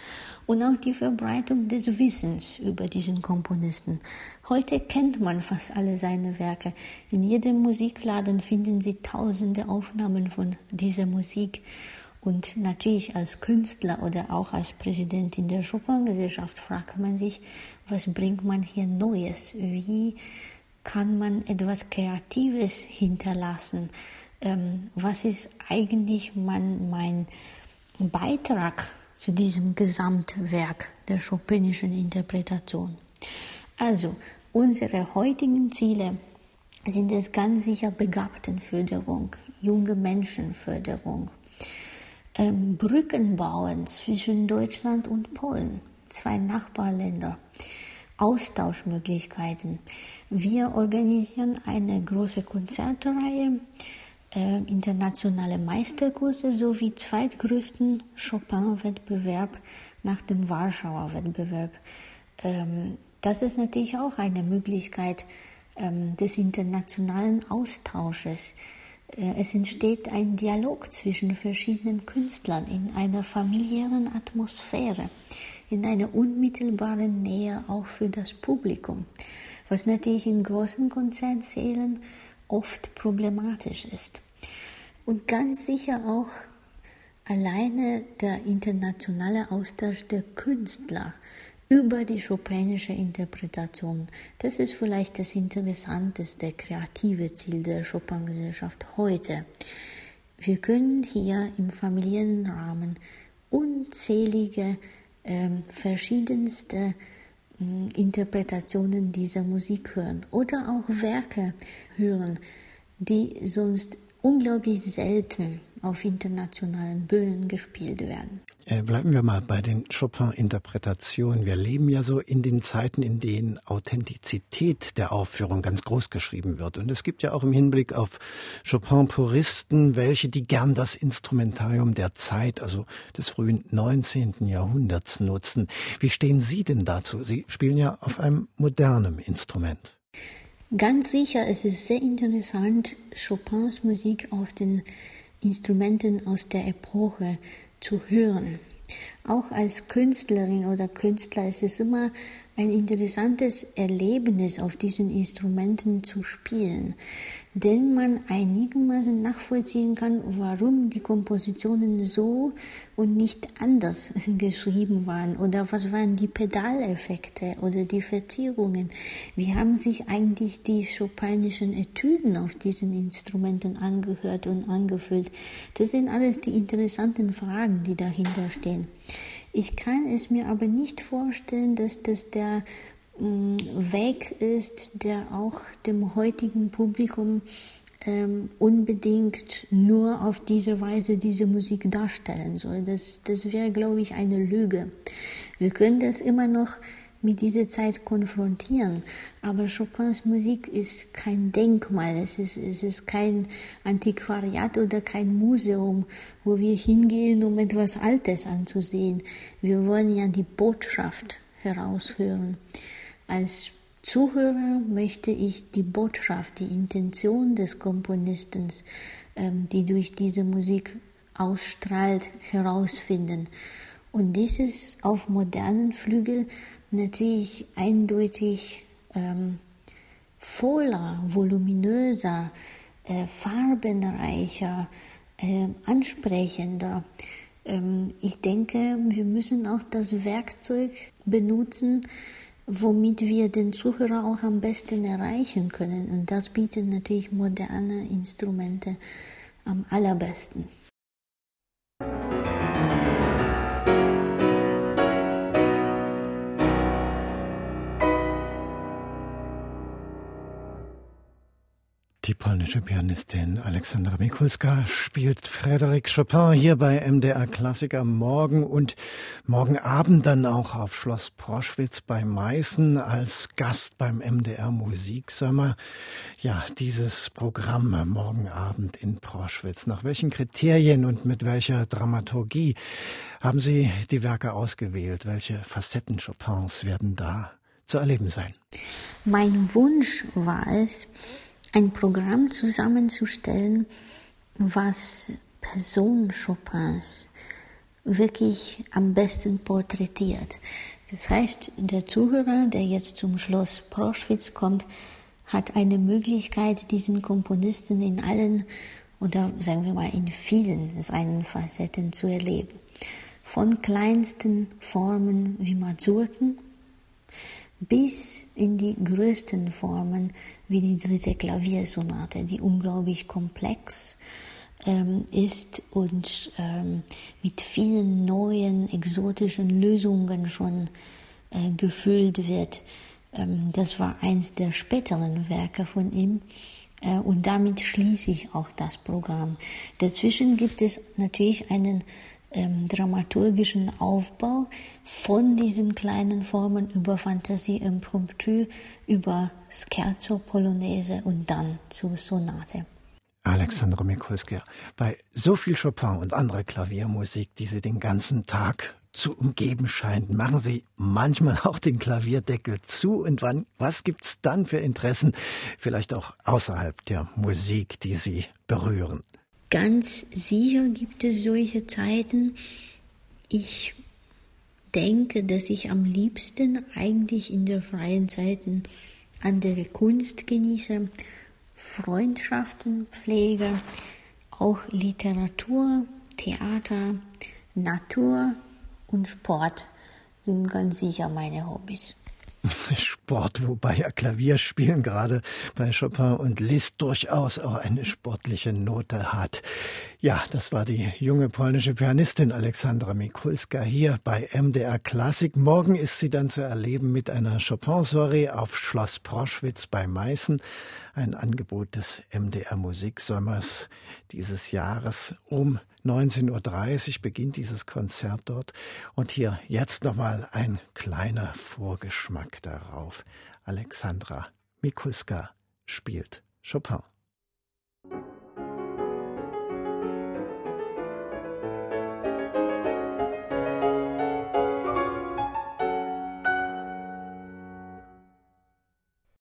und 0.46 0.64
auch 0.64 0.78
die 0.78 0.94
Verbreitung 0.94 1.68
des 1.68 2.00
Wissens 2.00 2.58
über 2.58 2.88
diesen 2.88 3.22
Komponisten. 3.22 4.00
Heute 4.48 4.80
kennt 4.80 5.20
man 5.20 5.42
fast 5.42 5.76
alle 5.76 5.98
seine 5.98 6.40
Werke. 6.40 6.72
In 7.10 7.22
jedem 7.22 7.60
Musikladen 7.60 8.40
finden 8.40 8.80
Sie 8.80 8.96
tausende 8.96 9.68
Aufnahmen 9.68 10.32
von 10.32 10.56
dieser 10.72 11.06
Musik. 11.06 11.64
Und 12.22 12.56
natürlich 12.56 13.14
als 13.14 13.42
Künstler 13.42 14.02
oder 14.04 14.32
auch 14.32 14.54
als 14.54 14.72
Präsidentin 14.72 15.50
der 15.50 15.64
Chopin-Gesellschaft 15.64 16.58
fragt 16.58 16.98
man 16.98 17.18
sich, 17.18 17.42
was 17.90 18.06
bringt 18.06 18.46
man 18.46 18.64
hier 18.64 18.86
Neues? 18.86 19.54
Wie 19.54 20.16
kann 20.86 21.18
man 21.18 21.46
etwas 21.46 21.90
Kreatives 21.90 22.76
hinterlassen? 22.76 23.90
Ähm, 24.40 24.88
was 24.96 25.26
ist 25.26 25.50
eigentlich 25.68 26.36
mein, 26.36 26.90
mein 26.90 27.28
Beitrag 28.10 28.88
zu 29.16 29.32
diesem 29.32 29.76
Gesamtwerk 29.76 30.90
der 31.08 31.20
Chopinischen 31.20 31.94
Interpretation? 31.94 32.98
Also, 33.78 34.16
unsere 34.54 35.14
heutigen 35.14 35.72
Ziele 35.72 36.18
sind 36.88 37.12
es 37.12 37.32
ganz 37.32 37.66
sicher 37.66 37.92
Begabtenförderung, 37.92 39.36
junge 39.60 39.96
Menschenförderung, 39.96 41.30
ähm, 42.36 42.78
Brücken 42.78 43.36
bauen 43.36 43.86
zwischen 43.88 44.48
Deutschland 44.48 45.08
und 45.08 45.34
Polen, 45.34 45.82
zwei 46.10 46.38
Nachbarländer, 46.38 47.38
Austauschmöglichkeiten. 48.18 49.80
Wir 50.30 50.76
organisieren 50.76 51.60
eine 51.66 52.02
große 52.02 52.44
Konzertreihe, 52.44 53.60
internationale 54.40 55.58
Meisterkurse 55.58 56.54
sowie 56.54 56.96
zweitgrößten 56.96 58.02
Chopin-Wettbewerb 58.16 59.58
nach 60.04 60.22
dem 60.22 60.48
Warschauer 60.48 61.14
Wettbewerb. 61.14 61.72
Ähm, 62.44 62.98
das 63.22 63.42
ist 63.42 63.58
natürlich 63.58 63.98
auch 63.98 64.18
eine 64.18 64.44
Möglichkeit 64.44 65.26
ähm, 65.78 66.16
des 66.18 66.38
internationalen 66.38 67.50
Austausches. 67.50 68.54
Äh, 69.16 69.34
es 69.38 69.54
entsteht 69.54 70.12
ein 70.12 70.36
Dialog 70.36 70.92
zwischen 70.94 71.36
verschiedenen 71.36 72.06
Künstlern 72.06 72.66
in 72.68 72.96
einer 72.96 73.24
familiären 73.24 74.10
Atmosphäre, 74.16 75.10
in 75.70 75.86
einer 75.86 76.14
unmittelbaren 76.14 77.22
Nähe 77.22 77.64
auch 77.68 77.86
für 77.86 78.10
das 78.10 78.34
Publikum, 78.34 79.06
was 79.70 79.86
natürlich 79.86 80.26
in 80.26 80.44
großen 80.44 80.90
Konzertsälen 80.90 82.00
oft 82.52 82.94
problematisch 82.96 83.86
ist. 83.86 84.22
Und 85.06 85.28
ganz 85.28 85.66
sicher 85.66 86.02
auch 86.06 86.30
alleine 87.26 88.04
der 88.20 88.46
internationale 88.46 89.50
Austausch 89.52 90.06
der 90.08 90.22
Künstler 90.36 91.14
über 91.70 92.04
die 92.04 92.22
Chopinische 92.22 92.92
Interpretation. 92.92 94.08
Das 94.40 94.60
ist 94.60 94.74
vielleicht 94.74 95.20
das 95.20 95.36
interessanteste 95.36 96.52
kreative 96.52 97.34
Ziel 97.34 97.64
der 97.64 97.86
Chopin-Gesellschaft 97.86 98.86
heute. 98.98 99.46
Wir 100.38 100.58
können 100.58 101.04
hier 101.04 101.50
im 101.58 101.70
familiären 101.70 102.46
Rahmen 102.46 102.98
unzählige 103.50 104.78
äh, 105.24 105.50
verschiedenste 105.70 106.96
Interpretationen 107.96 109.12
dieser 109.12 109.44
Musik 109.44 109.96
hören 109.96 110.26
oder 110.32 110.68
auch 110.70 110.90
Werke 110.90 111.54
hören, 111.96 112.40
die 112.98 113.46
sonst 113.48 113.98
unglaublich 114.22 114.82
selten 114.82 115.60
auf 115.82 116.06
internationalen 116.06 117.08
Bühnen 117.08 117.48
gespielt 117.48 118.02
werden. 118.02 118.42
Äh, 118.66 118.84
bleiben 118.84 119.12
wir 119.14 119.24
mal 119.24 119.42
bei 119.42 119.62
den 119.62 119.86
Chopin-Interpretationen. 119.88 121.46
Wir 121.46 121.56
leben 121.56 121.90
ja 121.90 122.04
so 122.04 122.20
in 122.20 122.44
den 122.44 122.62
Zeiten, 122.62 123.02
in 123.02 123.20
denen 123.20 123.60
Authentizität 123.66 124.98
der 124.98 125.12
Aufführung 125.12 125.62
ganz 125.62 125.82
groß 125.82 126.10
geschrieben 126.10 126.60
wird. 126.60 126.78
Und 126.78 126.92
es 126.92 127.04
gibt 127.04 127.24
ja 127.24 127.34
auch 127.34 127.44
im 127.44 127.52
Hinblick 127.52 127.94
auf 127.94 128.20
Chopin-Puristen 128.70 129.96
welche, 129.96 130.30
die 130.30 130.44
gern 130.44 130.76
das 130.76 130.94
Instrumentarium 130.94 131.96
der 131.96 132.14
Zeit, 132.14 132.62
also 132.62 132.86
des 133.18 133.30
frühen 133.30 133.66
19. 133.72 134.48
Jahrhunderts 134.48 135.20
nutzen. 135.20 135.68
Wie 136.00 136.10
stehen 136.10 136.42
Sie 136.42 136.64
denn 136.64 136.86
dazu? 136.86 137.24
Sie 137.24 137.46
spielen 137.48 137.78
ja 137.78 137.98
auf 138.02 138.20
einem 138.20 138.48
modernen 138.58 139.18
Instrument. 139.20 139.98
Ganz 140.78 141.12
sicher, 141.12 141.48
es 141.48 141.66
ist 141.66 141.88
sehr 141.88 142.02
interessant, 142.02 142.96
Chopins 143.28 143.84
Musik 143.84 144.28
auf 144.32 144.54
den 144.54 144.84
Instrumenten 145.42 146.26
aus 146.28 146.48
der 146.48 146.68
Epoche 146.68 147.38
zu 147.80 148.02
hören. 148.08 148.60
Auch 149.28 149.52
als 149.52 149.88
Künstlerin 149.88 150.66
oder 150.66 150.88
Künstler 150.88 151.48
ist 151.48 151.64
es 151.64 151.80
immer 151.80 152.12
ein 152.58 152.70
interessantes 152.72 153.64
Erlebnis, 153.76 154.60
auf 154.60 154.76
diesen 154.76 155.10
Instrumenten 155.10 156.04
zu 156.04 156.22
spielen, 156.22 156.96
denn 157.54 157.94
man 157.94 158.22
einigermaßen 158.28 159.22
nachvollziehen 159.22 159.96
kann, 159.96 160.22
warum 160.38 160.90
die 160.90 161.00
Kompositionen 161.00 162.04
so 162.04 162.52
und 162.96 163.16
nicht 163.16 163.48
anders 163.60 164.14
geschrieben 164.38 165.06
waren 165.06 165.38
oder 165.38 165.72
was 165.72 165.92
waren 165.92 166.18
die 166.18 166.28
Pedaleffekte 166.28 167.56
oder 167.62 167.86
die 167.86 168.02
Verzierungen. 168.02 168.90
Wie 169.36 169.56
haben 169.56 169.78
sich 169.78 170.08
eigentlich 170.10 170.62
die 170.62 170.86
chopinischen 170.86 171.74
Etüden 171.74 172.38
auf 172.38 172.56
diesen 172.56 172.94
Instrumenten 172.94 173.78
angehört 173.78 174.46
und 174.46 174.68
angefühlt? 174.68 175.32
Das 175.76 175.92
sind 175.92 176.10
alles 176.10 176.42
die 176.42 176.52
interessanten 176.52 177.34
Fragen, 177.34 177.84
die 177.86 177.96
dahinter 177.96 178.50
stehen. 178.50 178.88
Ich 179.54 179.76
kann 179.76 180.08
es 180.14 180.30
mir 180.30 180.48
aber 180.48 180.68
nicht 180.68 181.02
vorstellen, 181.02 181.76
dass 181.76 182.02
das 182.04 182.30
der 182.30 182.64
mm, 183.20 183.58
Weg 183.76 184.36
ist, 184.40 185.04
der 185.04 185.28
auch 185.34 185.62
dem 185.86 186.16
heutigen 186.16 186.70
Publikum 186.70 187.42
ähm, 188.06 188.50
unbedingt 188.60 189.68
nur 189.70 190.22
auf 190.24 190.40
diese 190.40 190.80
Weise 190.82 191.18
diese 191.18 191.46
Musik 191.46 191.92
darstellen 191.92 192.58
soll. 192.58 192.82
Das, 192.82 193.22
das 193.24 193.52
wäre, 193.52 193.72
glaube 193.72 194.02
ich, 194.02 194.14
eine 194.14 194.44
Lüge. 194.44 194.92
Wir 195.60 195.70
können 195.70 196.00
das 196.00 196.22
immer 196.22 196.48
noch 196.48 196.70
mit 197.22 197.42
dieser 197.42 197.68
Zeit 197.68 198.04
konfrontieren. 198.06 199.04
Aber 199.42 199.66
Chopins 199.66 200.26
Musik 200.26 200.68
ist 200.68 201.14
kein 201.14 201.52
Denkmal, 201.52 202.18
es 202.18 202.40
ist, 202.40 202.58
es 202.58 202.84
ist 202.84 203.06
kein 203.08 203.48
Antiquariat 203.84 204.78
oder 204.78 205.02
kein 205.02 205.36
Museum, 205.36 206.06
wo 206.44 206.58
wir 206.58 206.76
hingehen, 206.76 207.44
um 207.44 207.58
etwas 207.60 207.98
Altes 207.98 208.46
anzusehen. 208.46 209.24
Wir 209.62 209.86
wollen 209.86 210.16
ja 210.16 210.28
die 210.28 210.44
Botschaft 210.44 211.40
heraushören. 211.62 212.58
Als 213.28 213.72
Zuhörer 214.04 214.82
möchte 214.88 215.30
ich 215.30 215.72
die 215.72 215.84
Botschaft, 215.84 216.60
die 216.60 216.66
Intention 216.66 217.56
des 217.56 217.78
Komponisten, 217.78 218.68
ähm, 219.36 219.68
die 219.72 219.86
durch 219.86 220.16
diese 220.16 220.44
Musik 220.44 220.96
ausstrahlt, 221.36 222.30
herausfinden. 222.50 223.48
Und 224.12 224.34
dieses 224.34 224.98
auf 225.04 225.30
modernen 225.30 225.94
Flügel 225.94 226.48
natürlich 226.92 227.66
eindeutig 227.76 228.84
ähm, 229.16 229.60
voller, 230.40 231.24
voluminöser, 231.28 232.52
äh, 233.06 233.26
farbenreicher, 233.28 234.88
äh, 235.38 235.68
ansprechender. 235.86 237.04
Ähm, 237.66 238.10
ich 238.22 238.42
denke, 238.42 238.98
wir 239.10 239.26
müssen 239.26 239.68
auch 239.68 239.84
das 239.84 240.24
Werkzeug 240.24 240.92
benutzen, 241.26 242.08
womit 242.68 243.22
wir 243.22 243.50
den 243.50 243.74
Zuhörer 243.74 244.26
auch 244.26 244.44
am 244.44 244.62
besten 244.62 245.04
erreichen 245.06 245.70
können. 245.70 246.10
Und 246.10 246.32
das 246.32 246.50
bieten 246.50 246.90
natürlich 246.90 247.32
moderne 247.32 248.08
Instrumente 248.08 248.98
am 249.66 249.86
allerbesten. 249.90 250.68
Die 262.32 262.36
polnische 262.36 262.80
Pianistin 262.80 263.60
Alexandra 263.60 264.16
Mikulska 264.18 264.86
spielt 264.88 265.46
Frédéric 265.46 266.16
Chopin 266.16 266.54
hier 266.54 266.78
bei 266.78 267.06
MDR 267.06 267.46
Klassiker 267.46 268.06
morgen 268.06 268.64
und 268.64 268.96
morgen 269.46 269.78
Abend 269.78 270.26
dann 270.26 270.46
auch 270.46 270.74
auf 270.74 270.96
Schloss 270.96 271.30
Proschwitz 271.32 272.00
bei 272.00 272.24
Meißen 272.24 272.98
als 272.98 273.50
Gast 273.58 273.98
beim 273.98 274.20
MDR 274.20 274.72
Musiksommer. 274.72 275.76
Ja, 276.40 276.64
dieses 276.80 277.30
Programm 277.32 278.08
morgen 278.08 278.48
Abend 278.48 278.96
in 278.96 279.18
Proschwitz. 279.20 279.86
Nach 279.86 280.06
welchen 280.06 280.30
Kriterien 280.30 281.04
und 281.04 281.26
mit 281.26 281.44
welcher 281.44 281.86
Dramaturgie 281.86 282.76
haben 283.42 283.60
Sie 283.60 283.92
die 284.10 284.24
Werke 284.24 284.54
ausgewählt? 284.54 285.26
Welche 285.26 285.58
Facetten 285.58 286.16
Chopins 286.16 286.86
werden 286.86 287.18
da 287.18 287.52
zu 287.88 287.98
erleben 287.98 288.30
sein? 288.30 288.54
Mein 289.26 289.76
Wunsch 289.76 290.24
war 290.34 290.66
es, 290.68 291.08
ein 291.72 291.92
Programm 291.92 292.52
zusammenzustellen, 292.52 293.86
was 294.58 295.32
Person 295.62 296.32
Chopins 296.32 297.28
wirklich 298.04 298.84
am 298.92 299.14
besten 299.14 299.60
porträtiert. 299.60 300.58
Das 301.12 301.30
heißt, 301.30 301.74
der 301.78 302.06
Zuhörer, 302.06 302.68
der 302.68 302.84
jetzt 302.84 303.18
zum 303.18 303.38
Schloss 303.38 303.84
Proschwitz 303.90 304.54
kommt, 304.54 304.86
hat 305.46 305.76
eine 305.76 305.98
Möglichkeit, 305.98 306.92
diesen 306.92 307.22
Komponisten 307.22 308.02
in 308.02 308.24
allen 308.24 308.66
oder 309.20 309.52
sagen 309.60 309.86
wir 309.86 309.94
mal 309.94 310.10
in 310.14 310.30
vielen 310.30 311.00
seinen 311.02 311.44
Facetten 311.44 312.12
zu 312.12 312.28
erleben. 312.28 312.80
Von 313.44 313.82
kleinsten 313.82 314.68
Formen 314.80 315.58
wie 315.60 315.76
Mazurken 315.76 316.58
bis 317.82 318.46
in 318.56 318.78
die 318.78 318.96
größten 319.04 319.72
Formen 319.72 320.34
wie 320.72 320.82
die 320.82 320.98
dritte 320.98 321.36
Klaviersonate, 321.36 322.46
die 322.46 322.62
unglaublich 322.62 323.28
komplex 323.28 324.18
ähm, 324.86 325.26
ist 325.32 325.82
und 325.92 326.52
ähm, 326.58 327.04
mit 327.44 327.62
vielen 327.62 328.26
neuen 328.26 328.92
exotischen 328.92 329.82
Lösungen 329.82 330.48
schon 330.50 330.90
äh, 331.52 331.72
gefüllt 331.76 332.48
wird. 332.48 332.82
Ähm, 333.34 333.72
das 333.74 334.00
war 334.00 334.16
eins 334.22 334.56
der 334.56 334.72
späteren 334.72 335.50
Werke 335.50 335.86
von 335.86 336.12
ihm. 336.12 336.42
Äh, 337.02 337.18
und 337.18 337.46
damit 337.48 337.82
schließe 337.82 338.32
ich 338.32 338.56
auch 338.56 338.72
das 338.72 338.98
Programm. 338.98 339.58
Dazwischen 339.98 340.56
gibt 340.58 340.82
es 340.82 341.02
natürlich 341.18 341.70
einen 341.70 342.04
ähm, 342.52 342.88
dramaturgischen 342.88 343.92
Aufbau 344.00 344.68
von 345.06 345.58
diesen 345.58 345.96
kleinen 345.96 346.44
Formen 346.44 346.90
über 346.92 347.18
Fantasie 347.18 347.78
Impromptu, 347.78 348.68
über 349.08 349.52
Scherzo, 349.70 350.40
Polonaise 350.40 351.22
und 351.24 351.50
dann 351.50 351.80
zur 351.90 352.18
Sonate. 352.18 352.86
Alexandra 353.44 354.04
Mikulska, 354.04 354.64
bei 354.98 355.18
so 355.32 355.56
viel 355.56 355.76
Chopin 355.76 356.18
und 356.18 356.34
anderer 356.34 356.64
Klaviermusik, 356.64 357.56
die 357.56 357.66
Sie 357.66 357.82
den 357.82 358.00
ganzen 358.00 358.46
Tag 358.46 358.96
zu 359.14 359.36
umgeben 359.36 359.88
scheint, 359.88 360.32
machen 360.32 360.60
Sie 360.60 360.86
manchmal 360.96 361.58
auch 361.64 361.80
den 361.80 362.00
Klavierdeckel 362.00 362.82
zu 362.82 363.24
und 363.24 363.42
wann, 363.42 363.66
was 363.78 364.04
gibt's 364.04 364.40
dann 364.42 364.66
für 364.66 364.78
Interessen, 364.78 365.34
vielleicht 365.78 366.14
auch 366.14 366.36
außerhalb 366.44 367.04
der 367.06 367.30
Musik, 367.36 368.00
die 368.00 368.14
Sie 368.14 368.46
berühren? 368.68 369.24
Ganz 369.72 370.26
sicher 370.34 370.90
gibt 370.90 371.24
es 371.24 371.44
solche 371.44 371.88
Zeiten. 371.88 372.56
Ich 373.48 373.94
denke, 374.94 375.46
dass 375.46 375.70
ich 375.70 375.90
am 375.90 376.04
liebsten 376.04 376.84
eigentlich 376.94 377.54
in 377.54 377.66
der 377.66 377.82
freien 377.82 378.28
Zeiten 378.28 378.84
andere 379.42 379.86
Kunst 379.86 380.46
genieße, 380.46 381.08
Freundschaften 381.74 383.08
pflege, 383.12 383.70
auch 384.52 384.80
Literatur, 384.90 386.06
Theater, 386.36 387.16
Natur 387.74 388.54
und 389.08 389.30
Sport 389.30 389.88
sind 390.42 390.68
ganz 390.68 391.00
sicher 391.00 391.30
meine 391.30 391.66
Hobbys. 391.70 392.16
Sport, 392.96 393.68
wobei 393.68 393.96
ja 393.96 394.12
Klavierspielen 394.12 395.04
gerade 395.04 395.42
bei 395.76 395.92
Chopin 395.92 396.34
und 396.34 396.60
Liszt 396.60 396.96
durchaus 397.02 397.58
auch 397.60 397.76
eine 397.76 398.06
sportliche 398.06 398.74
Note 398.74 399.34
hat. 399.34 399.62
Ja, 400.20 400.44
das 400.52 400.72
war 400.72 400.86
die 400.86 401.12
junge 401.18 401.50
polnische 401.50 401.96
Pianistin 401.96 402.52
Alexandra 402.52 403.14
Mikulska 403.14 403.82
hier 403.82 404.20
bei 404.24 404.50
MDR 404.54 405.00
Klassik. 405.00 405.56
Morgen 405.56 405.96
ist 405.96 406.20
sie 406.20 406.30
dann 406.30 406.50
zu 406.50 406.62
erleben 406.62 407.12
mit 407.12 407.30
einer 407.30 407.58
Chopin-Soiree 407.60 408.50
auf 408.50 408.78
Schloss 408.78 409.20
Proschwitz 409.20 409.88
bei 409.88 410.06
Meißen. 410.06 410.62
Ein 411.14 411.34
Angebot 411.34 411.96
des 411.96 412.22
MDR 412.32 412.78
Musiksommers 412.78 413.90
dieses 414.32 414.72
Jahres. 414.72 415.36
Um 415.46 415.80
19.30 416.06 417.16
Uhr 417.16 417.22
beginnt 417.22 417.58
dieses 417.58 417.86
Konzert 417.86 418.42
dort. 418.46 418.74
Und 419.16 419.32
hier 419.32 419.60
jetzt 419.68 420.04
nochmal 420.04 420.48
ein 420.52 420.80
kleiner 420.94 421.54
Vorgeschmack 421.54 422.62
darauf. 422.62 423.24
Alexandra 423.64 424.48
Mikulska 424.82 425.52
spielt 425.86 426.44
Chopin. 426.64 427.11